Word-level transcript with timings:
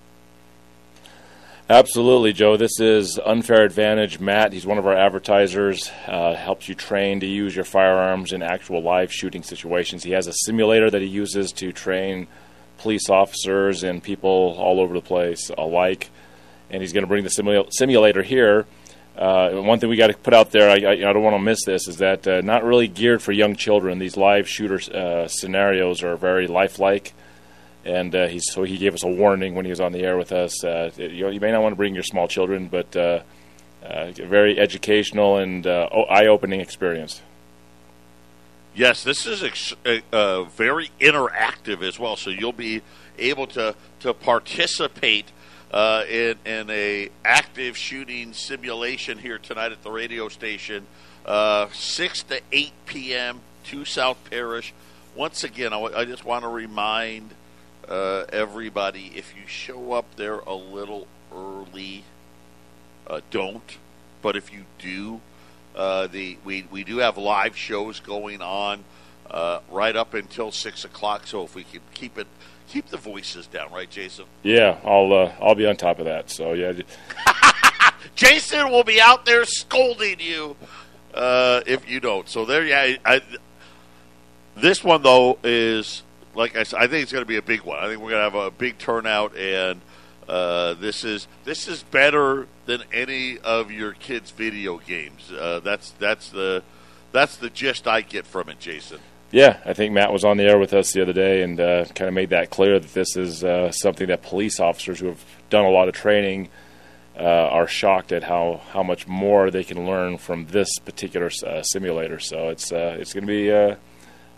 Absolutely, 1.70 2.32
Joe. 2.32 2.56
This 2.56 2.80
is 2.80 3.18
Unfair 3.18 3.62
Advantage. 3.62 4.18
Matt, 4.18 4.54
he's 4.54 4.64
one 4.64 4.78
of 4.78 4.86
our 4.86 4.96
advertisers, 4.96 5.90
uh, 6.06 6.34
helps 6.34 6.66
you 6.68 6.74
train 6.74 7.20
to 7.20 7.26
use 7.26 7.54
your 7.54 7.66
firearms 7.66 8.32
in 8.32 8.42
actual 8.42 8.82
live 8.82 9.12
shooting 9.12 9.42
situations. 9.42 10.02
He 10.02 10.12
has 10.12 10.26
a 10.26 10.32
simulator 10.32 10.90
that 10.90 11.02
he 11.02 11.08
uses 11.08 11.52
to 11.52 11.72
train 11.72 12.26
police 12.78 13.10
officers 13.10 13.82
and 13.82 14.02
people 14.02 14.56
all 14.58 14.80
over 14.80 14.94
the 14.94 15.02
place 15.02 15.50
alike 15.58 16.08
and 16.70 16.82
he's 16.82 16.92
going 16.92 17.02
to 17.02 17.08
bring 17.08 17.24
the 17.24 17.30
simula- 17.30 17.72
simulator 17.72 18.22
here. 18.22 18.66
Uh, 19.18 19.50
one 19.62 19.80
thing 19.80 19.90
we 19.90 19.96
got 19.96 20.06
to 20.06 20.16
put 20.16 20.32
out 20.32 20.52
there, 20.52 20.70
I, 20.70 20.74
I, 20.74 20.92
I 20.92 21.12
don't 21.12 21.24
want 21.24 21.34
to 21.34 21.42
miss 21.42 21.64
this, 21.64 21.88
is 21.88 21.96
that 21.96 22.26
uh, 22.28 22.40
not 22.40 22.62
really 22.62 22.86
geared 22.86 23.20
for 23.20 23.32
young 23.32 23.56
children. 23.56 23.98
These 23.98 24.16
live 24.16 24.48
shooter 24.48 24.80
uh, 24.96 25.26
scenarios 25.26 26.04
are 26.04 26.16
very 26.16 26.46
lifelike, 26.46 27.12
and 27.84 28.14
uh, 28.14 28.38
so 28.38 28.62
he 28.62 28.78
gave 28.78 28.94
us 28.94 29.02
a 29.02 29.08
warning 29.08 29.56
when 29.56 29.64
he 29.64 29.70
was 29.70 29.80
on 29.80 29.90
the 29.90 30.04
air 30.04 30.16
with 30.16 30.30
us. 30.30 30.62
Uh, 30.62 30.92
you, 30.96 31.30
you, 31.30 31.40
may 31.40 31.50
not 31.50 31.62
want 31.62 31.72
to 31.72 31.76
bring 31.76 31.94
your 31.94 32.04
small 32.04 32.28
children, 32.28 32.68
but 32.68 32.94
uh, 32.94 33.22
very 34.14 34.56
educational 34.56 35.38
and 35.38 35.66
eye-opening 35.66 36.60
experience. 36.60 37.20
Yes, 38.76 39.02
this 39.02 39.26
is 39.26 39.42
ex- 39.42 39.74
very 39.82 40.90
interactive 41.00 41.82
as 41.82 41.98
well, 41.98 42.14
so 42.14 42.30
you'll 42.30 42.52
be 42.52 42.82
able 43.18 43.48
to 43.48 43.74
to 43.98 44.14
participate 44.14 45.32
uh, 45.70 46.04
in, 46.08 46.36
in 46.44 46.70
a 46.70 47.10
active 47.24 47.76
shooting 47.76 48.32
simulation 48.32 49.18
here 49.18 49.38
tonight 49.38 49.72
at 49.72 49.82
the 49.82 49.90
radio 49.90 50.28
station, 50.28 50.86
uh, 51.26 51.68
6 51.72 52.22
to 52.24 52.40
8 52.52 52.72
p.m. 52.86 53.40
to 53.64 53.84
South 53.84 54.18
Parish. 54.30 54.72
Once 55.14 55.44
again, 55.44 55.72
I, 55.72 55.80
w- 55.80 55.96
I 55.96 56.04
just 56.04 56.24
want 56.24 56.44
to 56.44 56.48
remind 56.48 57.34
uh, 57.88 58.24
everybody 58.32 59.12
if 59.14 59.34
you 59.36 59.46
show 59.46 59.92
up 59.92 60.06
there 60.16 60.38
a 60.38 60.54
little 60.54 61.06
early, 61.34 62.04
uh, 63.06 63.20
don't. 63.30 63.78
But 64.22 64.36
if 64.36 64.52
you 64.52 64.64
do, 64.78 65.20
uh, 65.76 66.06
the 66.06 66.38
we, 66.44 66.66
we 66.70 66.82
do 66.84 66.98
have 66.98 67.18
live 67.18 67.56
shows 67.56 68.00
going 68.00 68.42
on 68.42 68.84
uh, 69.30 69.60
right 69.70 69.94
up 69.94 70.14
until 70.14 70.50
6 70.50 70.84
o'clock. 70.84 71.26
So 71.26 71.44
if 71.44 71.54
we 71.54 71.64
can 71.64 71.80
keep 71.94 72.18
it 72.18 72.26
keep 72.68 72.86
the 72.88 72.96
voices 72.98 73.46
down, 73.46 73.72
right, 73.72 73.88
Jason? 73.88 74.26
Yeah, 74.42 74.78
I'll 74.84 75.12
uh, 75.12 75.32
I'll 75.40 75.54
be 75.54 75.66
on 75.66 75.76
top 75.76 75.98
of 75.98 76.04
that. 76.04 76.30
So 76.30 76.52
yeah. 76.52 76.72
Jason 78.14 78.70
will 78.70 78.84
be 78.84 79.00
out 79.00 79.24
there 79.24 79.44
scolding 79.44 80.20
you 80.20 80.56
uh, 81.14 81.62
if 81.66 81.88
you 81.88 82.00
don't. 82.00 82.28
So 82.28 82.44
there, 82.44 82.64
yeah. 82.64 82.96
I, 83.04 83.20
this 84.56 84.82
one 84.82 85.02
though 85.02 85.38
is 85.42 86.02
like 86.34 86.56
I 86.56 86.62
said. 86.62 86.80
I 86.80 86.86
think 86.86 87.02
it's 87.02 87.12
going 87.12 87.22
to 87.22 87.28
be 87.28 87.36
a 87.36 87.42
big 87.42 87.62
one. 87.62 87.78
I 87.78 87.88
think 87.88 88.00
we're 88.00 88.10
going 88.10 88.30
to 88.30 88.30
have 88.30 88.46
a 88.46 88.50
big 88.50 88.78
turnout, 88.78 89.36
and 89.36 89.80
uh, 90.28 90.74
this 90.74 91.04
is 91.04 91.26
this 91.44 91.68
is 91.68 91.82
better 91.82 92.46
than 92.66 92.82
any 92.92 93.38
of 93.38 93.70
your 93.70 93.92
kids' 93.92 94.30
video 94.30 94.78
games. 94.78 95.30
Uh, 95.32 95.60
that's 95.60 95.90
that's 95.92 96.30
the 96.30 96.62
that's 97.12 97.36
the 97.36 97.50
gist 97.50 97.86
I 97.86 98.00
get 98.02 98.26
from 98.26 98.48
it, 98.48 98.60
Jason. 98.60 99.00
Yeah, 99.30 99.58
I 99.64 99.74
think 99.74 99.92
Matt 99.92 100.12
was 100.12 100.24
on 100.24 100.38
the 100.38 100.44
air 100.44 100.58
with 100.58 100.72
us 100.72 100.92
the 100.92 101.02
other 101.02 101.12
day 101.12 101.42
and 101.42 101.60
uh, 101.60 101.84
kind 101.94 102.08
of 102.08 102.14
made 102.14 102.30
that 102.30 102.50
clear 102.50 102.78
that 102.78 102.94
this 102.94 103.14
is 103.16 103.44
uh, 103.44 103.70
something 103.72 104.06
that 104.08 104.22
police 104.22 104.58
officers 104.58 105.00
who 105.00 105.06
have 105.08 105.22
done 105.50 105.66
a 105.66 105.70
lot 105.70 105.88
of 105.88 105.94
training 105.94 106.48
uh, 107.18 107.22
are 107.22 107.66
shocked 107.66 108.12
at 108.12 108.22
how, 108.22 108.62
how 108.70 108.82
much 108.82 109.06
more 109.06 109.50
they 109.50 109.64
can 109.64 109.84
learn 109.84 110.16
from 110.16 110.46
this 110.46 110.78
particular 110.78 111.30
uh, 111.46 111.62
simulator. 111.62 112.18
So 112.18 112.48
it's 112.48 112.72
uh, 112.72 112.96
it's 112.98 113.12
going 113.12 113.26
to 113.26 113.26
be. 113.26 113.52
Uh, 113.52 113.76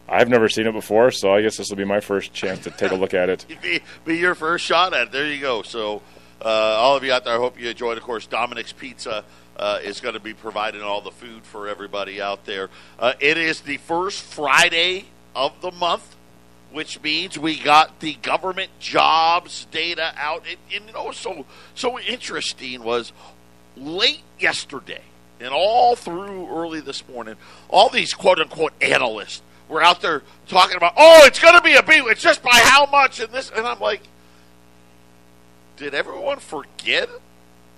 I've 0.08 0.28
never 0.28 0.48
seen 0.48 0.66
it 0.66 0.72
before, 0.72 1.12
so 1.12 1.32
I 1.32 1.40
guess 1.42 1.56
this 1.56 1.70
will 1.70 1.76
be 1.76 1.84
my 1.84 2.00
first 2.00 2.32
chance 2.32 2.64
to 2.64 2.70
take 2.72 2.90
a 2.90 2.96
look 2.96 3.14
at 3.14 3.28
it. 3.28 3.46
be, 3.62 3.80
be 4.04 4.16
your 4.16 4.34
first 4.34 4.64
shot 4.64 4.92
at 4.92 5.08
it. 5.08 5.12
There 5.12 5.26
you 5.26 5.40
go. 5.40 5.62
So 5.62 6.02
all 6.42 6.96
of 6.96 7.04
you 7.04 7.12
out 7.12 7.22
there, 7.24 7.34
I 7.34 7.36
hope 7.36 7.60
you 7.60 7.68
enjoyed. 7.68 7.96
Of 7.96 8.02
course, 8.02 8.26
Dominic's 8.26 8.72
Pizza 8.72 9.24
uh, 9.60 9.78
is 9.84 10.00
going 10.00 10.14
to 10.14 10.20
be 10.20 10.32
providing 10.32 10.80
all 10.80 11.02
the 11.02 11.10
food 11.10 11.44
for 11.44 11.68
everybody 11.68 12.20
out 12.20 12.46
there. 12.46 12.70
Uh, 12.98 13.12
it 13.20 13.36
is 13.36 13.60
the 13.60 13.76
first 13.76 14.22
Friday 14.22 15.04
of 15.36 15.60
the 15.60 15.70
month, 15.70 16.16
which 16.72 17.00
means 17.02 17.38
we 17.38 17.58
got 17.58 18.00
the 18.00 18.14
government 18.14 18.70
jobs 18.80 19.66
data 19.70 20.14
out. 20.16 20.44
And, 20.48 20.56
and 20.74 20.86
you 20.86 20.92
know, 20.94 21.12
so 21.12 21.44
so 21.74 22.00
interesting 22.00 22.82
was 22.82 23.12
late 23.76 24.22
yesterday 24.38 25.02
and 25.40 25.50
all 25.52 25.94
through 25.94 26.48
early 26.48 26.80
this 26.80 27.06
morning, 27.06 27.36
all 27.68 27.90
these 27.90 28.14
quote 28.14 28.40
unquote 28.40 28.72
analysts 28.80 29.42
were 29.68 29.82
out 29.82 30.00
there 30.00 30.22
talking 30.48 30.78
about, 30.78 30.94
oh, 30.96 31.20
it's 31.26 31.38
going 31.38 31.54
to 31.54 31.60
be 31.60 31.74
a 31.74 31.82
beat. 31.82 32.02
It's 32.06 32.22
just 32.22 32.42
by 32.42 32.58
how 32.64 32.86
much 32.86 33.20
and 33.20 33.30
this, 33.30 33.50
and 33.54 33.66
I'm 33.66 33.78
like, 33.78 34.00
did 35.76 35.94
everyone 35.94 36.38
forget 36.38 37.10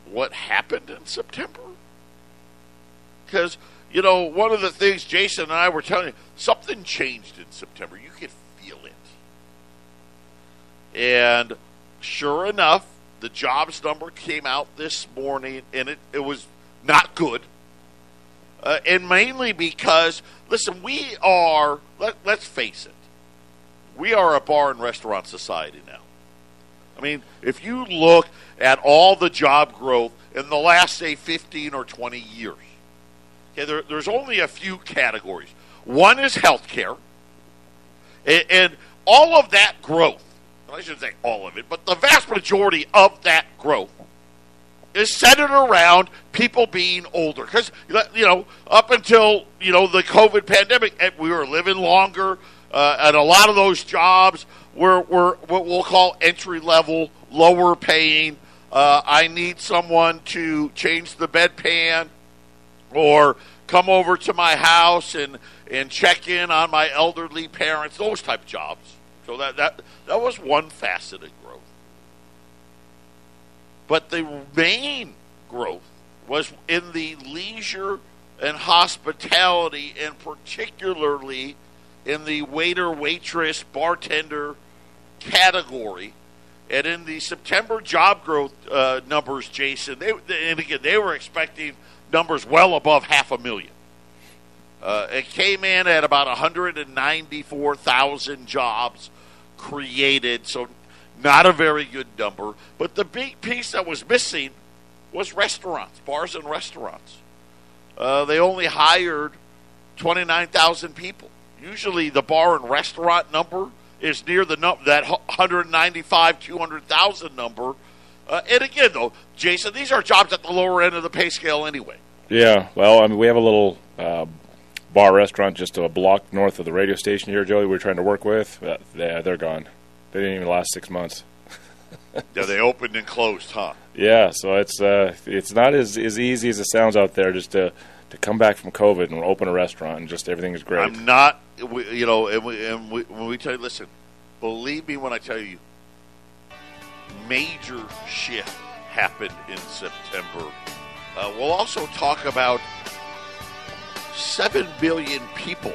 what 0.09 0.33
happened 0.33 0.91
in 0.91 1.07
September? 1.07 1.61
Because 3.33 3.57
you 3.91 4.03
know 4.03 4.25
one 4.25 4.53
of 4.53 4.61
the 4.61 4.71
things 4.71 5.05
Jason 5.05 5.45
and 5.45 5.53
I 5.53 5.71
were 5.71 5.83
telling 5.83 6.09
you 6.09 6.13
something 6.37 6.85
changed 6.85 7.39
in 7.39 7.47
September. 7.51 7.97
You 7.97 8.11
could 8.11 8.31
feel 8.61 8.79
it, 8.85 8.93
and 10.99 11.55
sure 12.01 12.47
enough, 12.47 12.87
the 13.21 13.31
jobs 13.31 13.83
number 13.83 14.11
came 14.11 14.45
out 14.45 14.69
this 14.77 15.07
morning, 15.17 15.63
and 15.73 15.89
it, 15.89 15.99
it 16.13 16.19
was 16.19 16.47
not 16.85 17.15
good. 17.15 17.41
Uh, 18.63 18.79
and 18.87 19.09
mainly 19.09 19.53
because, 19.53 20.23
listen, 20.49 20.85
we 20.85 21.17
are, 21.21 21.81
let, 21.99 22.15
let's 22.25 22.47
face 22.47 22.87
it, 22.87 22.95
we 23.99 24.15
are 24.15 24.37
a 24.37 24.41
bar 24.41 24.71
and 24.71 24.79
restaurant 24.79 25.27
society 25.27 25.81
now. 25.85 25.99
I 26.97 27.01
mean, 27.01 27.23
if 27.43 27.65
you 27.65 27.85
look 27.87 28.29
at 28.61 28.79
all 28.85 29.17
the 29.17 29.31
job 29.31 29.77
growth 29.77 30.13
in 30.33 30.49
the 30.49 30.57
last, 30.57 30.97
say, 30.97 31.17
15 31.17 31.75
or 31.75 31.85
20 31.85 32.21
years, 32.21 32.55
Okay, 33.53 33.65
there, 33.65 33.83
there's 33.83 34.09
only 34.09 34.41
a 34.41 34.49
few 34.49 34.79
categories. 34.79 35.49
One 35.85 36.19
is 36.19 36.37
healthcare, 36.37 36.97
and, 38.25 38.45
and 38.51 38.77
all 39.05 39.35
of 39.35 39.51
that 39.51 39.75
growth. 39.83 40.23
I 40.73 40.81
shouldn't 40.81 41.01
say 41.01 41.13
all 41.23 41.47
of 41.47 41.59
it, 41.59 41.67
but 41.69 41.85
the 41.85 41.95
vast 41.95 42.31
majority 42.31 42.87
of 42.95 43.23
that 43.25 43.45
growth 43.59 43.91
is 44.95 45.15
centered 45.15 45.51
around 45.51 46.09
people 46.33 46.67
being 46.67 47.05
older. 47.13 47.45
Because 47.45 47.71
you 48.15 48.25
know, 48.25 48.47
up 48.69 48.91
until 48.91 49.45
you 49.61 49.73
know 49.73 49.87
the 49.87 50.03
COVID 50.03 50.47
pandemic, 50.47 50.95
we 51.19 51.31
were 51.31 51.47
living 51.47 51.77
longer. 51.77 52.39
uh, 52.73 52.97
and 53.01 53.17
a 53.17 53.23
lot 53.23 53.49
of 53.49 53.55
those 53.55 53.85
jobs 53.85 54.47
were, 54.75 55.01
were 55.03 55.37
what 55.49 55.67
we'll 55.67 55.83
call 55.83 56.17
entry 56.21 56.61
level, 56.61 57.11
lower 57.31 57.77
paying. 57.77 58.39
Uh, 58.71 59.03
I 59.05 59.29
need 59.29 59.61
someone 59.61 60.21
to 60.27 60.71
change 60.71 61.17
the 61.17 61.29
bedpan 61.29 62.09
or 62.95 63.37
come 63.67 63.89
over 63.89 64.17
to 64.19 64.35
my 64.35 64.57
house 64.57 65.15
and, 65.15 65.39
and 65.71 65.91
check 65.91 66.29
in 66.29 66.51
on 66.51 66.71
my 66.71 66.91
elderly 66.91 67.49
parents, 67.49 67.97
those 67.97 68.23
type 68.23 68.41
of 68.41 68.47
jobs. 68.47 68.97
So 69.27 69.37
that, 69.39 69.57
that, 69.57 69.81
that 70.07 70.21
was 70.21 70.39
one 70.39 70.69
facet 70.69 71.23
of 71.23 71.31
growth. 71.43 71.61
But 73.87 74.11
the 74.11 74.43
main 74.57 75.15
growth 75.49 75.83
was 76.27 76.53
in 76.69 76.93
the 76.93 77.17
leisure 77.17 78.01
and 78.41 78.57
hospitality, 78.57 79.95
and 80.01 80.19
particularly 80.19 81.57
in 82.05 82.25
the 82.25 82.43
waiter, 82.43 82.91
waitress, 82.91 83.63
bartender 83.63 84.57
category. 85.21 86.15
And 86.69 86.87
in 86.87 87.05
the 87.05 87.21
September 87.21 87.81
job 87.81 88.25
growth 88.25 88.53
uh, 88.71 89.01
numbers, 89.07 89.49
Jason, 89.49 89.99
they, 89.99 90.11
and 90.11 90.59
again, 90.59 90.81
they 90.83 90.99
were 90.99 91.15
expecting 91.15 91.75
numbers 92.13 92.47
well 92.47 92.75
above 92.75 93.05
half 93.05 93.31
a 93.31 93.39
million. 93.39 93.71
Uh, 94.83 95.07
it 95.13 95.27
came 95.27 95.63
in 95.65 95.87
at 95.87 96.03
about 96.05 96.27
194,000 96.27 98.47
jobs 98.47 99.11
created, 99.57 100.47
so 100.47 100.69
not 101.23 101.47
a 101.47 101.53
very 101.53 101.85
good 101.85 102.09
number. 102.19 102.55
But 102.79 102.97
the 102.97 103.05
big 103.05 103.41
piece 103.41 103.71
that 103.73 103.87
was 103.87 104.09
missing 104.09 104.51
was 105.13 105.33
restaurants, 105.33 106.01
bars 106.01 106.35
and 106.35 106.45
restaurants. 106.45 107.19
Uh, 107.97 108.25
they 108.25 108.41
only 108.41 108.67
hired 108.67 109.33
29,000 109.97 110.97
people. 110.97 111.31
Usually 111.63 112.09
the 112.09 112.23
bar 112.23 112.57
and 112.57 112.69
restaurant 112.69 113.33
number 113.33 113.69
is 114.01 114.27
near 114.27 114.45
the 114.45 114.57
num- 114.57 114.79
that 114.85 115.09
195, 115.09 116.41
200,000 116.41 117.37
number. 117.37 117.75
Uh, 118.33 118.41
and 118.49 118.63
again, 118.63 118.91
though, 118.95 119.13
Jason, 119.37 119.75
these 119.75 119.93
are 119.93 120.03
jobs 120.03 120.33
at 120.33 120.43
the 120.43 120.51
lower 120.51 120.81
end 120.81 120.95
of 120.95 121.03
the 121.03 121.11
pay 121.11 121.29
scale 121.29 121.67
anyway. 121.67 121.99
Yeah, 122.31 122.69
well, 122.75 123.01
I 123.01 123.07
mean, 123.07 123.19
we 123.19 123.27
have 123.27 123.37
a 123.37 123.41
little 123.41 123.77
uh, 123.99 124.25
bar 124.95 125.13
restaurant 125.13 125.55
just 125.55 125.77
a 125.77 125.87
block 125.87 126.33
north 126.33 126.59
of 126.59 126.65
the 126.65 126.73
radio 126.73 126.97
station 126.97 127.31
here, 127.31 127.45
Joey. 127.45 127.67
We're 127.67 127.77
trying 127.77 127.97
to 127.97 128.03
work 128.03 128.25
with. 128.25 128.59
Yeah, 128.95 129.21
they're 129.21 129.37
gone. 129.37 129.69
They 130.13 130.21
didn't 130.21 130.37
even 130.37 130.49
last 130.49 130.73
six 130.73 130.89
months. 130.89 131.25
yeah, 132.35 132.47
they 132.47 132.59
opened 132.59 132.97
and 132.97 133.07
closed, 133.07 133.51
huh? 133.51 133.75
Yeah, 133.95 134.31
so 134.31 134.55
it's 134.55 134.81
uh, 134.81 135.15
it's 135.27 135.53
not 135.53 135.75
as, 135.75 135.99
as 135.99 136.19
easy 136.19 136.49
as 136.49 136.59
it 136.59 136.71
sounds 136.73 136.97
out 136.97 137.15
there 137.15 137.33
just 137.33 137.51
to 137.53 137.71
to 138.09 138.17
come 138.17 138.39
back 138.39 138.57
from 138.57 138.71
COVID 138.71 139.11
and 139.11 139.23
open 139.23 139.47
a 139.47 139.53
restaurant 139.53 140.01
and 140.01 140.09
just 140.09 140.31
everything 140.31 140.55
is 140.55 140.63
great. 140.63 140.81
I'm 140.81 141.05
not, 141.05 141.41
you 141.59 142.07
know, 142.07 142.29
and, 142.29 142.45
we, 142.45 142.67
and 142.67 142.91
we, 142.91 143.03
when 143.03 143.27
we 143.27 143.39
tell 143.39 143.53
you, 143.53 143.59
listen, 143.59 143.87
believe 144.41 144.87
me 144.87 144.99
when 144.99 145.15
I 145.15 145.19
tell 145.19 145.39
you, 145.39 145.59
major 147.29 147.83
shift 148.09 148.57
happened 148.91 149.35
in 149.49 149.59
September. 149.59 150.51
Uh, 151.17 151.33
we'll 151.37 151.53
also 151.53 151.87
talk 151.87 152.25
about 152.25 152.61
7 154.15 154.67
billion 154.81 155.23
people 155.35 155.75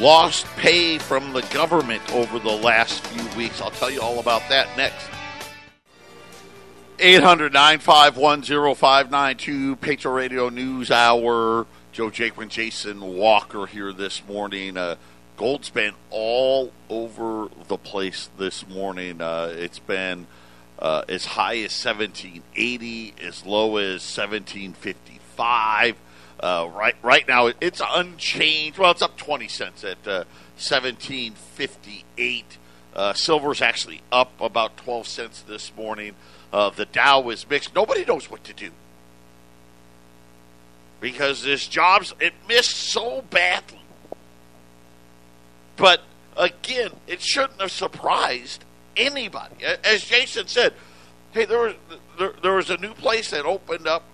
lost 0.00 0.46
pay 0.56 0.98
from 0.98 1.32
the 1.32 1.42
government 1.52 2.02
over 2.12 2.38
the 2.38 2.50
last 2.50 3.04
few 3.06 3.36
weeks. 3.38 3.60
I'll 3.60 3.70
tell 3.70 3.90
you 3.90 4.00
all 4.00 4.18
about 4.18 4.42
that 4.48 4.76
next. 4.76 5.08
800 6.98 7.52
951 7.52 8.42
0592, 8.42 9.76
Patriot 9.76 10.14
Radio 10.14 10.48
News 10.48 10.90
Hour. 10.90 11.66
Joe 11.92 12.10
Jaquin, 12.10 12.48
Jason 12.48 13.00
Walker 13.00 13.66
here 13.66 13.92
this 13.92 14.26
morning. 14.26 14.76
Uh, 14.76 14.96
gold's 15.36 15.70
been 15.70 15.94
all 16.10 16.72
over 16.88 17.48
the 17.68 17.76
place 17.76 18.30
this 18.38 18.66
morning. 18.68 19.20
Uh, 19.20 19.52
it's 19.56 19.78
been 19.78 20.26
uh, 20.78 21.02
as 21.08 21.26
high 21.26 21.56
as 21.56 21.84
1780, 21.84 23.14
as 23.22 23.44
low 23.44 23.76
as 23.76 24.02
1755. 24.16 25.96
Uh, 26.40 26.68
right, 26.74 26.96
right 27.02 27.28
now 27.28 27.50
it's 27.60 27.82
unchanged. 27.86 28.78
Well, 28.78 28.90
it's 28.90 29.02
up 29.02 29.16
20 29.16 29.46
cents 29.48 29.84
at 29.84 30.04
1758. 30.06 32.44
Uh, 32.44 32.98
uh, 32.98 33.12
silver's 33.12 33.60
actually 33.60 34.00
up 34.12 34.30
about 34.40 34.76
12 34.76 35.06
cents 35.06 35.42
this 35.42 35.72
morning. 35.76 36.14
Uh, 36.52 36.70
the 36.70 36.86
Dow 36.86 37.28
is 37.30 37.48
mixed. 37.48 37.74
Nobody 37.74 38.04
knows 38.04 38.30
what 38.30 38.44
to 38.44 38.52
do 38.52 38.70
because 41.00 41.42
this 41.42 41.66
jobs 41.66 42.14
it 42.20 42.34
missed 42.48 42.76
so 42.76 43.24
badly. 43.30 43.80
But 45.76 46.02
again, 46.36 46.90
it 47.06 47.20
shouldn't 47.20 47.60
have 47.60 47.72
surprised 47.72 48.64
anybody. 48.96 49.56
As 49.82 50.04
Jason 50.04 50.46
said, 50.46 50.72
hey, 51.32 51.44
there 51.44 51.58
was 51.58 51.74
there, 52.18 52.32
there 52.42 52.54
was 52.54 52.70
a 52.70 52.76
new 52.76 52.94
place 52.94 53.30
that 53.30 53.44
opened 53.44 53.86
up 53.86 54.04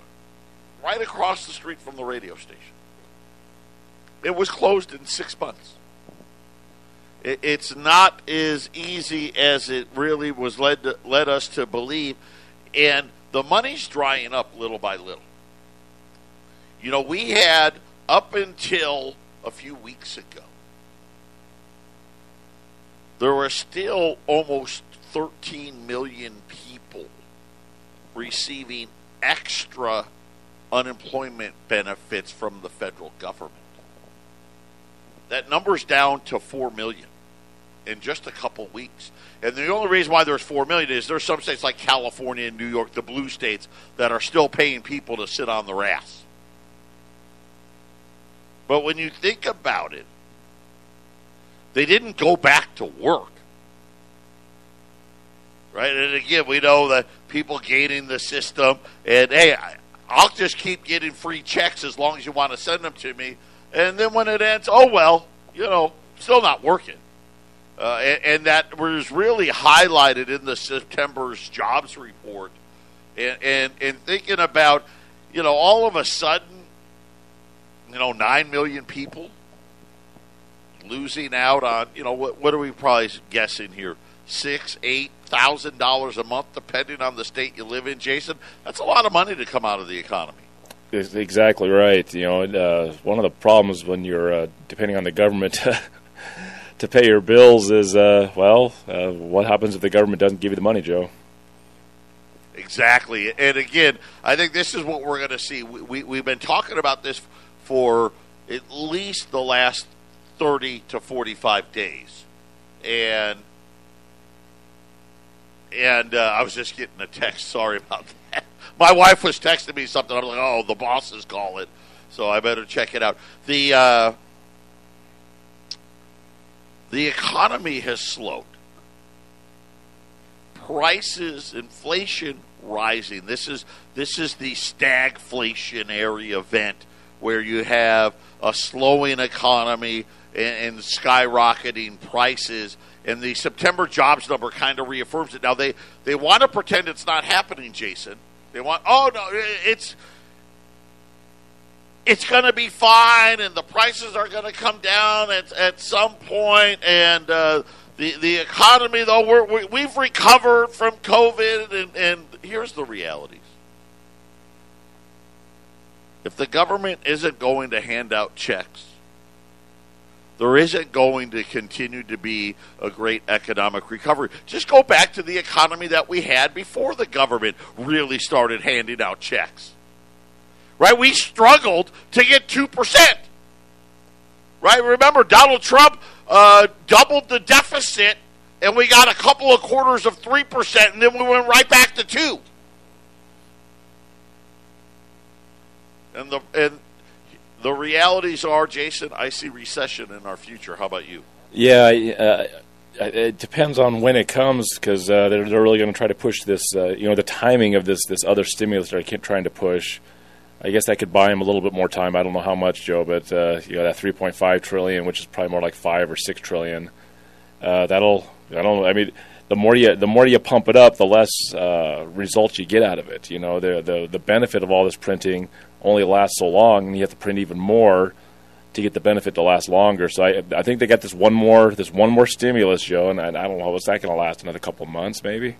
right 0.83 1.01
across 1.01 1.47
the 1.47 1.53
street 1.53 1.81
from 1.81 1.97
the 1.97 2.05
radio 2.05 2.35
station. 2.35 2.75
It 4.23 4.35
was 4.35 4.51
closed 4.51 4.93
in 4.93 5.07
six 5.07 5.39
months. 5.39 5.75
It, 7.23 7.41
it's 7.43 7.77
not 7.77 8.23
as 8.29 8.71
easy 8.73 9.37
as 9.37 9.69
it 9.69 9.89
really 9.95 10.31
was 10.31 10.59
led 10.59 10.83
to, 10.85 10.99
led 11.05 11.29
us 11.29 11.49
to 11.49 11.67
believe, 11.67 12.17
and 12.75 13.11
the 13.33 13.43
money's 13.43 13.87
drying 13.87 14.33
up 14.33 14.59
little 14.59 14.79
by 14.79 14.97
little. 14.97 15.23
You 16.83 16.91
know, 16.91 17.03
we 17.03 17.31
had 17.31 17.75
up 18.09 18.35
until 18.35 19.15
a 19.45 19.51
few 19.51 19.75
weeks 19.75 20.17
ago, 20.17 20.43
there 23.21 23.35
were 23.35 23.51
still 23.51 24.17
almost 24.27 24.83
13 25.13 25.87
million 25.87 26.43
people 26.49 27.07
receiving 28.15 28.89
extra 29.23 30.07
unemployment 30.73 31.55
benefits 31.69 32.33
from 32.33 32.61
the 32.63 32.69
federal 32.69 33.13
government. 33.19 33.55
That 35.29 35.49
number's 35.49 35.85
down 35.85 36.23
to 36.23 36.41
4 36.41 36.71
million 36.71 37.07
in 37.87 38.01
just 38.01 38.27
a 38.27 38.33
couple 38.33 38.69
weeks. 38.69 39.13
And 39.43 39.55
the 39.55 39.69
only 39.69 39.89
reason 39.89 40.13
why 40.13 40.25
there's 40.25 40.43
4 40.43 40.65
million 40.65 40.91
is 40.91 41.07
there's 41.07 41.25
some 41.25 41.41
states 41.43 41.63
like 41.63 41.77
California 41.77 42.47
and 42.47 42.57
New 42.57 42.67
York, 42.67 42.93
the 42.93 43.03
blue 43.03 43.29
states, 43.29 43.69
that 43.97 44.13
are 44.13 44.21
still 44.21 44.49
paying 44.49 44.81
people 44.81 45.19
to 45.19 45.27
sit 45.27 45.49
on 45.49 45.67
their 45.67 45.85
ass. 45.85 46.23
But 48.67 48.83
when 48.83 48.97
you 48.97 49.11
think 49.11 49.45
about 49.45 49.93
it, 49.93 50.07
they 51.75 51.87
didn't 51.87 52.17
go 52.17 52.37
back 52.37 52.75
to 52.77 52.85
work. 52.85 53.31
Right? 55.73 55.95
And 55.95 56.15
again, 56.15 56.47
we 56.47 56.61
know 56.61 56.89
that 56.89 57.07
people 57.29 57.59
gaining 57.59 58.09
the 58.09 58.19
system, 58.19 58.79
and 59.07 59.31
hey, 59.31 59.57
I'll 60.09 60.29
just 60.31 60.57
keep 60.57 60.85
getting 60.85 61.13
free 61.13 61.43
checks 61.43 61.85
as 61.85 61.97
long 61.97 62.19
as 62.19 62.27
you 62.27 62.33
want 62.33 62.51
to 62.51 62.59
send 62.59 62.83
them 62.83 62.93
to 62.95 63.15
me. 63.15 63.37
And 63.73 63.97
then 63.97 64.13
when 64.13 64.27
it 64.27 64.43
ends, 64.43 64.69
oh 64.71 64.89
well, 64.89 65.27
you 65.55 65.63
know, 65.63 65.93
still 66.19 66.43
not 66.43 66.65
working. 66.65 66.97
Uh, 67.79 67.99
and, 68.03 68.25
and, 68.25 68.45
that 68.45 68.77
was 68.77 69.11
really 69.11 69.47
highlighted 69.47 70.29
in 70.29 70.45
the 70.45 70.55
September's 70.55 71.49
jobs 71.49 71.97
report. 71.97 72.53
And, 73.17 73.43
and, 73.43 73.73
and 73.81 73.99
thinking 74.05 74.39
about, 74.39 74.85
you 75.33 75.43
know, 75.43 75.55
all 75.55 75.87
of 75.87 75.97
a 75.97 76.05
sudden, 76.05 76.65
you 77.91 77.99
know, 77.99 78.13
9 78.13 78.51
million 78.51 78.85
people 78.85 79.31
losing 80.91 81.35
out 81.35 81.63
on, 81.63 81.89
you 81.95 82.05
know, 82.05 82.13
what, 82.13 82.41
what 82.41 82.53
are 82.53 82.59
we 82.59 82.73
probably 82.73 83.11
guessing 83.31 83.73
here? 83.73 83.97
Six, 84.27 84.77
eight 84.83 85.11
thousand 85.25 85.79
dollars 85.79 86.19
a 86.19 86.25
month, 86.25 86.47
depending 86.55 87.01
on 87.01 87.17
the 87.17 87.25
state 87.25 87.57
you 87.57 87.65
live 87.65 87.87
in, 87.87 87.99
Jason. 87.99 88.39
That's 88.65 88.81
a 88.81 88.85
lot 88.85 89.07
of 89.07 89.13
money 89.13 89.35
to 89.35 89.47
come 89.47 89.65
out 89.65 89.81
of 89.81 89.89
the 89.89 89.99
economy. 89.99 90.39
Exactly 90.93 91.69
right. 91.69 92.13
You 92.13 92.23
know, 92.23 92.43
uh, 92.43 92.93
one 93.05 93.19
of 93.19 93.23
the 93.23 93.31
problems 93.31 93.85
when 93.85 94.05
you're 94.05 94.33
uh, 94.33 94.47
depending 94.69 94.97
on 94.97 95.05
the 95.05 95.13
government 95.13 95.61
to 96.79 96.89
pay 96.89 97.07
your 97.07 97.21
bills 97.21 97.71
is, 97.71 97.95
uh, 97.95 98.31
well, 98.35 98.73
uh, 98.89 99.11
what 99.11 99.47
happens 99.47 99.75
if 99.75 99.81
the 99.81 99.91
government 99.91 100.19
doesn't 100.19 100.41
give 100.41 100.51
you 100.53 100.57
the 100.57 100.63
money, 100.63 100.81
Joe? 100.81 101.11
Exactly. 102.55 103.33
And 103.39 103.57
again, 103.57 103.99
I 104.25 104.35
think 104.37 104.53
this 104.53 104.75
is 104.75 104.83
what 104.83 105.03
we're 105.03 105.19
going 105.19 105.31
to 105.31 105.39
see. 105.39 105.63
We, 105.63 105.81
we, 105.83 106.03
we've 106.03 106.25
been 106.25 106.39
talking 106.39 106.79
about 106.79 107.03
this 107.03 107.21
for 107.65 108.13
at 108.49 108.63
least 108.71 109.31
the 109.31 109.41
last 109.41 109.87
30 110.41 110.83
to 110.89 110.99
45 111.01 111.71
days. 111.71 112.25
And 112.83 113.41
and 115.73 116.15
uh, 116.15 116.19
I 116.19 116.43
was 116.43 116.55
just 116.55 116.77
getting 116.77 116.99
a 116.99 117.07
text. 117.07 117.47
Sorry 117.49 117.77
about 117.77 118.07
that. 118.33 118.45
My 118.79 118.93
wife 118.93 119.23
was 119.23 119.39
texting 119.39 119.77
me 119.77 119.85
something. 119.85 120.17
I'm 120.17 120.25
like, 120.25 120.39
oh, 120.39 120.65
the 120.67 120.75
bosses 120.75 121.27
call 121.27 121.59
it, 121.59 121.69
so 122.09 122.29
I 122.29 122.41
better 122.41 122.65
check 122.65 122.95
it 122.95 123.03
out. 123.03 123.19
The 123.45 123.75
uh, 123.75 124.13
the 126.91 127.07
economy 127.07 127.81
has 127.81 128.01
slowed. 128.01 128.45
Prices, 130.55 131.53
inflation 131.53 132.41
rising. 132.63 133.27
This 133.27 133.47
is 133.47 133.67
this 133.95 134.19
is 134.19 134.35
the 134.37 134.53
stagflationary 134.53 136.37
event 136.37 136.79
where 137.21 137.43
you 137.43 137.63
have 137.63 138.15
a 138.43 138.55
slowing 138.55 139.21
economy 139.21 140.07
and, 140.35 140.77
and 140.77 140.79
skyrocketing 140.79 142.01
prices. 142.01 142.77
And 143.05 143.21
the 143.21 143.35
September 143.35 143.87
jobs 143.87 144.29
number 144.29 144.51
kind 144.51 144.79
of 144.79 144.89
reaffirms 144.89 145.35
it. 145.35 145.43
Now 145.43 145.55
they 145.55 145.75
they 146.05 146.15
want 146.15 146.43
to 146.43 146.49
pretend 146.49 146.89
it's 146.89 147.07
not 147.07 147.25
happening, 147.25 147.73
Jason. 147.73 148.19
They 148.53 148.61
want 148.61 148.83
oh 148.87 149.11
no, 149.13 149.27
it's 149.33 149.97
it's 152.07 152.29
going 152.29 152.45
to 152.45 152.53
be 152.53 152.69
fine, 152.69 153.41
and 153.41 153.55
the 153.55 153.63
prices 153.63 154.17
are 154.17 154.29
going 154.29 154.45
to 154.45 154.53
come 154.53 154.79
down 154.79 155.31
at 155.31 155.53
at 155.53 155.81
some 155.81 156.15
point, 156.15 156.83
and 156.85 157.31
uh, 157.31 157.63
the 157.97 158.17
the 158.19 158.37
economy 158.37 159.05
though 159.05 159.27
we're, 159.27 159.67
we, 159.69 159.81
have 159.83 159.97
recovered 159.97 160.69
from 160.69 160.97
COVID, 160.97 161.73
and, 161.73 161.97
and 161.97 162.27
here's 162.43 162.73
the 162.73 162.85
realities. 162.85 163.39
If 166.23 166.37
the 166.37 166.47
government 166.47 167.01
isn't 167.07 167.39
going 167.39 167.71
to 167.71 167.81
hand 167.81 168.13
out 168.13 168.35
checks 168.35 168.90
there 170.41 170.57
isn't 170.57 170.91
going 170.91 171.29
to 171.33 171.45
continue 171.45 172.03
to 172.05 172.17
be 172.17 172.57
a 172.81 172.89
great 172.89 173.23
economic 173.29 173.91
recovery. 173.91 174.31
Just 174.47 174.69
go 174.69 174.83
back 174.83 175.13
to 175.13 175.23
the 175.23 175.37
economy 175.37 175.87
that 175.89 176.09
we 176.09 176.23
had 176.23 176.55
before 176.55 176.95
the 176.95 177.05
government 177.05 177.59
really 177.77 178.19
started 178.19 178.63
handing 178.63 179.03
out 179.03 179.21
checks. 179.21 179.73
Right? 180.79 180.99
We 180.99 181.13
struggled 181.13 181.91
to 182.13 182.25
get 182.25 182.49
2%. 182.49 183.19
Right? 184.63 184.83
Remember, 184.83 185.25
Donald 185.25 185.61
Trump 185.61 186.01
uh, 186.27 186.69
doubled 186.87 187.29
the 187.29 187.41
deficit, 187.41 188.17
and 188.63 188.75
we 188.75 188.89
got 188.89 189.09
a 189.09 189.15
couple 189.15 189.53
of 189.53 189.61
quarters 189.61 190.07
of 190.07 190.23
3%, 190.23 190.95
and 190.95 191.03
then 191.03 191.13
we 191.13 191.23
went 191.23 191.49
right 191.49 191.69
back 191.69 191.95
to 191.97 192.05
2 192.05 192.41
And 196.15 196.31
the 196.31 196.41
and 196.55 196.81
the 197.63 197.73
realities 197.73 198.45
are, 198.45 198.67
Jason, 198.67 199.11
I 199.15 199.29
see 199.29 199.49
recession 199.49 200.13
in 200.13 200.27
our 200.27 200.37
future. 200.37 200.77
How 200.77 200.87
about 200.87 201.09
you? 201.09 201.23
Yeah, 201.53 201.85
uh, 201.87 202.47
it 202.99 203.39
depends 203.39 203.79
on 203.79 204.01
when 204.01 204.17
it 204.17 204.29
comes 204.29 204.75
because 204.75 205.11
uh, 205.11 205.29
they're, 205.29 205.49
they're, 205.49 205.63
really 205.63 205.79
going 205.79 205.93
to 205.93 205.97
try 205.97 206.07
to 206.07 206.15
push 206.15 206.43
this. 206.45 206.65
Uh, 206.75 206.89
you 206.89 207.09
know, 207.09 207.15
the 207.15 207.23
timing 207.23 207.75
of 207.75 207.85
this 207.85 208.05
this 208.07 208.25
other 208.25 208.45
stimulus 208.45 208.91
they're 208.91 209.03
keep 209.03 209.23
trying 209.23 209.45
to 209.45 209.51
push. 209.51 210.01
I 210.63 210.71
guess 210.71 210.87
that 210.87 210.99
could 210.99 211.13
buy 211.13 211.29
them 211.29 211.41
a 211.41 211.45
little 211.45 211.63
bit 211.63 211.73
more 211.73 211.89
time. 211.89 212.15
I 212.15 212.23
don't 212.23 212.35
know 212.35 212.41
how 212.41 212.55
much, 212.55 212.85
Joe, 212.85 213.05
but 213.05 213.33
uh, 213.33 213.61
you 213.67 213.77
know 213.77 213.85
that 213.85 213.97
3.5 213.97 214.63
trillion, 214.63 215.07
which 215.07 215.21
is 215.21 215.27
probably 215.27 215.51
more 215.51 215.63
like 215.63 215.75
five 215.75 216.11
or 216.11 216.17
six 216.17 216.41
trillion. 216.41 216.91
Uh, 217.63 217.87
that'll. 217.87 218.27
I 218.51 218.63
don't. 218.63 218.85
I 218.85 218.93
mean, 218.93 219.13
the 219.49 219.57
more 219.57 219.75
you 219.75 219.97
the 219.97 220.07
more 220.07 220.27
you 220.27 220.39
pump 220.39 220.69
it 220.69 220.77
up, 220.77 220.97
the 220.97 221.07
less 221.07 221.31
uh, 221.55 222.07
results 222.15 222.59
you 222.59 222.67
get 222.67 222.83
out 222.83 222.99
of 222.99 223.09
it. 223.09 223.31
You 223.31 223.39
know, 223.39 223.59
the 223.61 223.81
the 223.83 224.09
the 224.11 224.19
benefit 224.19 224.63
of 224.63 224.71
all 224.71 224.85
this 224.85 224.97
printing 224.97 225.49
only 225.83 226.05
lasts 226.05 226.39
so 226.39 226.49
long, 226.49 226.87
and 226.87 226.97
you 226.97 227.03
have 227.03 227.11
to 227.11 227.17
print 227.17 227.39
even 227.39 227.59
more 227.59 228.15
to 228.73 228.83
get 228.83 228.95
the 228.95 229.01
benefit 229.01 229.35
to 229.35 229.43
last 229.43 229.69
longer. 229.69 230.09
So 230.09 230.25
I, 230.25 230.45
I 230.55 230.63
think 230.63 230.81
they 230.81 230.87
got 230.87 231.01
this 231.01 231.15
one 231.15 231.35
more 231.35 231.73
this 231.73 231.93
one 231.93 232.11
more 232.11 232.27
stimulus, 232.27 232.83
Joe, 232.83 233.11
and 233.11 233.21
I, 233.21 233.29
I 233.29 233.49
don't 233.49 233.59
know 233.59 233.71
what's 233.71 233.87
that 233.87 234.03
going 234.03 234.15
to 234.15 234.21
last 234.21 234.43
another 234.43 234.59
couple 234.59 234.87
months, 234.87 235.23
maybe. 235.23 235.57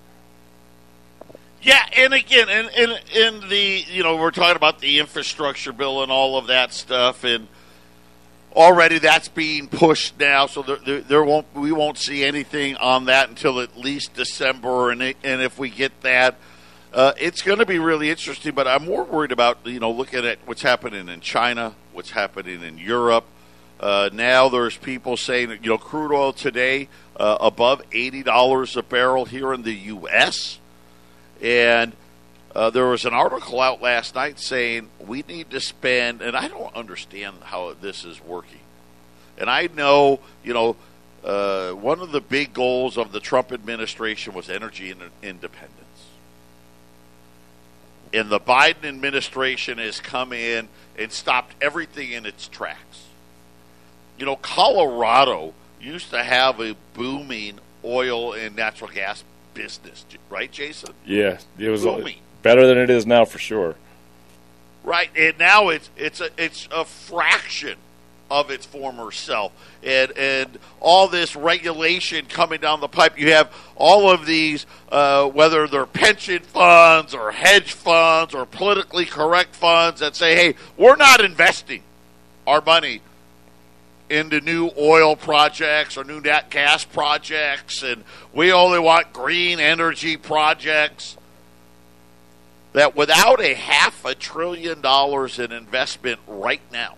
Yeah, 1.63 1.85
and 1.95 2.15
again, 2.15 2.49
in, 2.49 2.69
in 2.71 2.99
in 3.15 3.49
the 3.49 3.85
you 3.91 4.03
know 4.03 4.17
we're 4.17 4.31
talking 4.31 4.57
about 4.57 4.81
the 4.81 4.99
infrastructure 4.99 5.73
bill 5.73 6.03
and 6.03 6.11
all 6.11 6.39
of 6.39 6.47
that 6.47 6.73
stuff, 6.73 7.25
and 7.25 7.49
already 8.55 8.99
that's 8.99 9.29
being 9.29 9.69
pushed 9.69 10.19
now. 10.19 10.47
So 10.47 10.63
there, 10.63 10.77
there, 10.77 11.01
there 11.01 11.25
won't 11.25 11.47
we 11.55 11.73
won't 11.73 11.99
see 11.99 12.25
anything 12.25 12.77
on 12.77 13.07
that 13.07 13.29
until 13.29 13.61
at 13.61 13.77
least 13.77 14.15
December, 14.15 14.91
and 14.91 15.03
it, 15.03 15.17
and 15.23 15.43
if 15.43 15.59
we 15.59 15.69
get 15.69 16.01
that, 16.01 16.37
uh, 16.93 17.13
it's 17.19 17.43
going 17.43 17.59
to 17.59 17.67
be 17.67 17.79
really 17.79 18.11
interesting, 18.11 18.53
but 18.53 18.67
I'm 18.67 18.85
more 18.85 19.05
worried 19.05 19.33
about 19.33 19.59
you 19.65 19.79
know 19.79 19.91
looking 19.91 20.25
at 20.27 20.39
what's 20.45 20.63
happening 20.63 21.09
in 21.09 21.21
China, 21.21 21.75
what's 21.93 22.11
happening 22.11 22.63
in 22.63 22.79
Europe. 22.79 23.25
Uh, 23.79 24.11
now 24.13 24.49
there's 24.49 24.77
people 24.77 25.17
saying 25.17 25.51
you 25.63 25.71
know 25.71 25.79
crude 25.79 26.13
oil 26.13 26.33
today 26.33 26.89
uh, 27.17 27.39
above 27.41 27.83
eighty 27.93 28.23
dollars 28.23 28.77
a 28.77 28.83
barrel 28.83 29.25
here 29.25 29.55
in 29.55 29.63
the 29.63 29.73
U.S. 29.73 30.59
and 31.41 31.93
uh, 32.57 32.71
there 32.71 32.87
was 32.87 33.05
an 33.05 33.15
article 33.15 33.61
out 33.61 33.81
last 33.81 34.17
night 34.17 34.41
saying 34.41 34.89
we 34.99 35.23
need 35.29 35.51
to 35.51 35.61
spend, 35.61 36.21
and 36.23 36.37
I 36.37 36.49
don't 36.49 36.75
understand 36.75 37.37
how 37.45 37.73
this 37.81 38.05
is 38.05 38.21
working. 38.21 38.59
And 39.39 39.49
I 39.49 39.69
know 39.69 40.19
you 40.43 40.55
know 40.55 40.75
uh, 41.23 41.71
one 41.71 42.01
of 42.01 42.11
the 42.11 42.21
big 42.21 42.53
goals 42.53 42.99
of 42.99 43.13
the 43.13 43.21
Trump 43.21 43.53
administration 43.53 44.35
was 44.35 44.51
energy 44.51 44.93
independence 45.23 45.80
and 48.13 48.29
the 48.29 48.41
Biden 48.41 48.85
administration 48.85 49.79
has 49.79 50.01
come 50.01 50.33
in 50.33 50.69
and 50.99 51.13
stopped 51.13 51.55
everything 51.61 52.13
in 52.13 52.27
its 52.27 52.49
tracks. 52.49 53.05
You 54.19 54.27
know, 54.27 54.37
Colorado 54.37 55.55
used 55.81 56.11
to 56.11 56.23
have 56.23 56.61
a 56.61 56.77
booming 56.95 57.59
oil 57.85 58.35
and 58.35 58.55
natural 58.57 58.91
gas 58.91 59.25
business, 59.55 60.05
right, 60.29 60.51
Jason? 60.51 60.95
Yeah, 61.07 61.39
it 61.59 61.69
was 61.71 61.87
uh, 61.87 61.97
booming. 61.97 62.19
better 62.43 62.67
than 62.67 62.79
it 62.79 62.91
is 62.91 63.07
now 63.07 63.25
for 63.25 63.39
sure. 63.39 63.77
Right, 64.83 65.11
and 65.17 65.39
now 65.39 65.69
it's 65.69 65.91
it's 65.97 66.21
a 66.21 66.31
it's 66.39 66.69
a 66.73 66.85
fraction 66.85 67.77
of 68.31 68.51
its 68.51 68.65
former 68.65 69.11
self. 69.11 69.53
And, 69.83 70.13
and 70.17 70.59
all 70.79 71.09
this 71.09 71.35
regulation 71.35 72.27
coming 72.27 72.61
down 72.61 72.81
the 72.81 72.89
pipe. 72.89 73.19
You 73.19 73.33
have 73.33 73.53
all 73.77 74.11
of 74.11 74.27
these, 74.27 74.67
uh, 74.93 75.29
whether 75.29 75.67
they're 75.67 75.87
pension 75.87 76.43
funds 76.43 77.15
or 77.15 77.33
hedge 77.33 77.73
funds 77.73 78.35
or 78.35 78.47
politically 78.47 79.07
correct 79.07 79.57
funds 79.57 80.01
that 80.01 80.15
say, 80.15 80.35
hey, 80.35 80.55
we're 80.77 80.97
not 80.97 81.25
investing 81.25 81.83
our 82.47 82.61
money 82.61 83.01
into 84.11 84.41
new 84.41 84.71
oil 84.77 85.15
projects 85.15 85.97
or 85.97 86.05
new 86.05 86.21
nat 86.21 86.51
gas 86.51 86.85
projects, 86.85 87.83
and 87.83 88.03
we 88.35 88.53
only 88.53 88.79
want 88.79 89.13
green 89.13 89.61
energy 89.61 90.17
projects. 90.17 91.17
That 92.73 92.95
without 92.95 93.41
a 93.41 93.55
half 93.55 94.05
a 94.05 94.15
trillion 94.15 94.81
dollars 94.81 95.39
in 95.39 95.53
investment 95.53 96.21
right 96.27 96.61
now, 96.71 96.97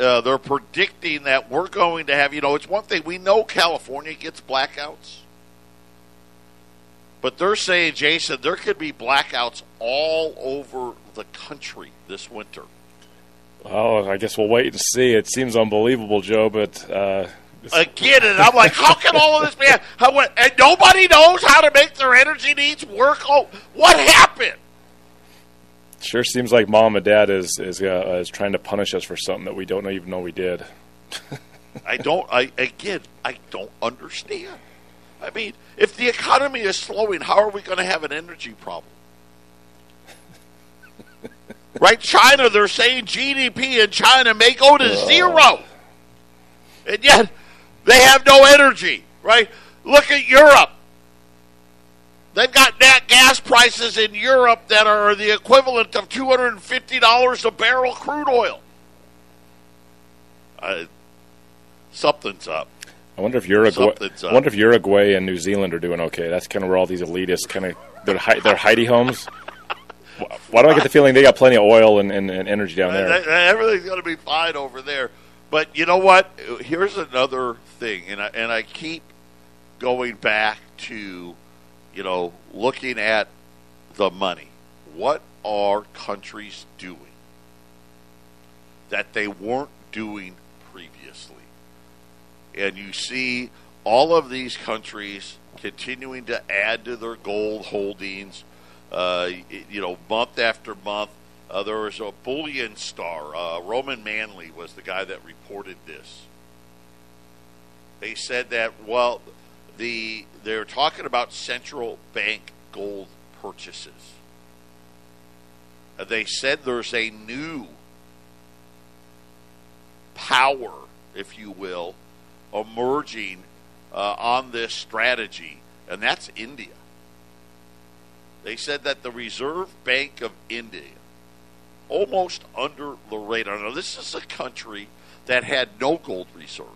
uh, 0.00 0.20
they're 0.20 0.38
predicting 0.38 1.24
that 1.24 1.50
we're 1.50 1.68
going 1.68 2.06
to 2.06 2.14
have, 2.14 2.32
you 2.32 2.40
know, 2.40 2.54
it's 2.54 2.68
one 2.68 2.84
thing, 2.84 3.02
we 3.04 3.18
know 3.18 3.44
California 3.44 4.14
gets 4.14 4.40
blackouts. 4.40 5.18
But 7.20 7.38
they're 7.38 7.56
saying, 7.56 7.94
Jason, 7.94 8.40
there 8.42 8.56
could 8.56 8.78
be 8.78 8.92
blackouts 8.92 9.62
all 9.78 10.34
over 10.38 10.94
the 11.14 11.24
country 11.32 11.90
this 12.08 12.30
winter. 12.30 12.62
Oh, 13.64 14.08
I 14.08 14.16
guess 14.16 14.38
we'll 14.38 14.48
wait 14.48 14.66
and 14.66 14.80
see. 14.80 15.12
It 15.12 15.26
seems 15.26 15.56
unbelievable, 15.56 16.20
Joe, 16.20 16.48
but. 16.48 16.88
Uh, 16.88 17.26
get 17.96 18.22
it. 18.22 18.38
I'm 18.38 18.54
like, 18.54 18.72
how 18.72 18.94
can 18.94 19.16
all 19.16 19.42
of 19.42 19.46
this 19.46 19.54
be? 19.56 19.66
How, 19.96 20.16
and 20.20 20.52
nobody 20.58 21.08
knows 21.08 21.42
how 21.42 21.62
to 21.62 21.70
make 21.74 21.94
their 21.94 22.14
energy 22.14 22.54
needs 22.54 22.86
work. 22.86 23.22
Oh, 23.28 23.48
what 23.74 23.98
happened? 23.98 24.54
Sure 26.00 26.24
seems 26.24 26.52
like 26.52 26.68
mom 26.68 26.96
and 26.96 27.04
dad 27.04 27.30
is 27.30 27.58
is 27.58 27.82
uh, 27.82 28.18
is 28.20 28.28
trying 28.28 28.52
to 28.52 28.58
punish 28.58 28.94
us 28.94 29.04
for 29.04 29.16
something 29.16 29.44
that 29.46 29.56
we 29.56 29.64
don't 29.64 29.90
even 29.90 30.10
know 30.10 30.20
we 30.20 30.32
did. 30.32 30.64
I 31.86 31.96
don't. 31.96 32.26
I 32.30 32.52
again, 32.58 33.00
I 33.24 33.38
don't 33.50 33.70
understand. 33.82 34.58
I 35.22 35.30
mean, 35.30 35.54
if 35.76 35.96
the 35.96 36.08
economy 36.08 36.60
is 36.60 36.76
slowing, 36.76 37.22
how 37.22 37.38
are 37.38 37.48
we 37.48 37.62
going 37.62 37.78
to 37.78 37.84
have 37.84 38.04
an 38.04 38.12
energy 38.12 38.52
problem? 38.52 38.92
right? 41.80 41.98
China, 41.98 42.50
they're 42.50 42.68
saying 42.68 43.06
GDP 43.06 43.82
in 43.82 43.90
China 43.90 44.34
may 44.34 44.54
go 44.54 44.76
to 44.76 44.96
zero, 45.06 45.62
and 46.86 47.02
yet 47.02 47.30
they 47.84 48.00
have 48.02 48.24
no 48.26 48.44
energy. 48.44 49.04
Right? 49.22 49.50
Look 49.84 50.10
at 50.10 50.28
Europe. 50.28 50.70
They've 52.36 52.52
got 52.52 52.78
nat 52.78 53.08
gas 53.08 53.40
prices 53.40 53.96
in 53.96 54.14
Europe 54.14 54.68
that 54.68 54.86
are 54.86 55.14
the 55.14 55.32
equivalent 55.32 55.96
of 55.96 56.10
$250 56.10 57.44
a 57.46 57.50
barrel 57.50 57.94
crude 57.94 58.28
oil. 58.28 58.60
Uh, 60.58 60.84
something's 61.92 62.46
up. 62.46 62.68
I 63.16 63.22
wonder 63.22 63.38
if 63.38 63.48
Uruguay. 63.48 63.94
I 64.22 64.32
wonder 64.34 64.48
if 64.48 64.54
Uruguay 64.54 65.14
and 65.14 65.24
New 65.24 65.38
Zealand 65.38 65.72
are 65.72 65.78
doing 65.78 65.98
okay. 65.98 66.28
That's 66.28 66.46
kind 66.46 66.62
of 66.62 66.68
where 66.68 66.76
all 66.76 66.84
these 66.84 67.00
elitists 67.00 67.48
kind 67.48 67.64
of 67.64 67.76
their 68.04 68.16
their 68.16 68.54
hidey 68.54 68.86
homes. 68.86 69.24
Why 70.50 70.62
do 70.62 70.68
I 70.68 70.74
get 70.74 70.82
the 70.82 70.90
feeling 70.90 71.14
they 71.14 71.22
got 71.22 71.36
plenty 71.36 71.56
of 71.56 71.62
oil 71.62 72.00
and, 72.00 72.12
and, 72.12 72.30
and 72.30 72.46
energy 72.46 72.74
down 72.74 72.92
there? 72.92 73.08
Everything's 73.08 73.86
going 73.86 74.00
to 74.00 74.04
be 74.04 74.16
fine 74.16 74.56
over 74.56 74.82
there. 74.82 75.10
But 75.50 75.74
you 75.74 75.86
know 75.86 75.98
what? 75.98 76.30
Here's 76.60 76.98
another 76.98 77.56
thing, 77.78 78.04
and 78.08 78.20
I, 78.20 78.26
and 78.34 78.52
I 78.52 78.60
keep 78.60 79.02
going 79.78 80.16
back 80.16 80.58
to 80.78 81.34
you 81.96 82.02
know, 82.02 82.34
looking 82.52 82.98
at 82.98 83.26
the 83.94 84.10
money, 84.10 84.48
what 84.94 85.22
are 85.44 85.82
countries 85.94 86.66
doing 86.76 86.98
that 88.90 89.14
they 89.14 89.26
weren't 89.26 89.70
doing 89.92 90.34
previously? 90.70 91.34
And 92.54 92.76
you 92.76 92.92
see 92.92 93.50
all 93.82 94.14
of 94.14 94.28
these 94.28 94.58
countries 94.58 95.38
continuing 95.56 96.26
to 96.26 96.50
add 96.50 96.84
to 96.84 96.96
their 96.96 97.16
gold 97.16 97.66
holdings, 97.66 98.44
uh, 98.92 99.30
you 99.70 99.80
know, 99.80 99.96
month 100.10 100.38
after 100.38 100.74
month. 100.84 101.10
Uh, 101.50 101.62
there 101.62 101.78
was 101.78 101.98
a 101.98 102.12
BullionStar. 102.26 103.32
Uh, 103.34 103.62
Ronan 103.62 104.04
Manly 104.04 104.50
was 104.50 104.74
the 104.74 104.82
guy 104.82 105.04
that 105.04 105.24
reported 105.24 105.76
this. 105.86 106.26
They 108.00 108.14
said 108.14 108.50
that 108.50 108.72
well, 108.86 109.22
the 109.76 110.24
they're 110.44 110.64
talking 110.64 111.06
about 111.06 111.32
central 111.32 111.98
bank 112.12 112.52
gold 112.72 113.08
purchases. 113.42 114.12
They 116.08 116.24
said 116.24 116.60
there's 116.64 116.92
a 116.92 117.10
new 117.10 117.68
power, 120.14 120.72
if 121.14 121.38
you 121.38 121.50
will, 121.50 121.94
emerging 122.52 123.42
uh, 123.92 124.14
on 124.18 124.52
this 124.52 124.74
strategy, 124.74 125.60
and 125.88 126.02
that's 126.02 126.30
India. 126.36 126.74
They 128.44 128.56
said 128.56 128.84
that 128.84 129.02
the 129.02 129.10
Reserve 129.10 129.68
Bank 129.84 130.20
of 130.20 130.32
India, 130.48 130.82
almost 131.88 132.44
under 132.56 132.96
the 133.10 133.16
radar. 133.16 133.58
Now, 133.58 133.72
this 133.72 133.98
is 133.98 134.14
a 134.14 134.20
country 134.20 134.88
that 135.26 135.44
had 135.44 135.80
no 135.80 135.96
gold 135.96 136.28
reserves. 136.34 136.70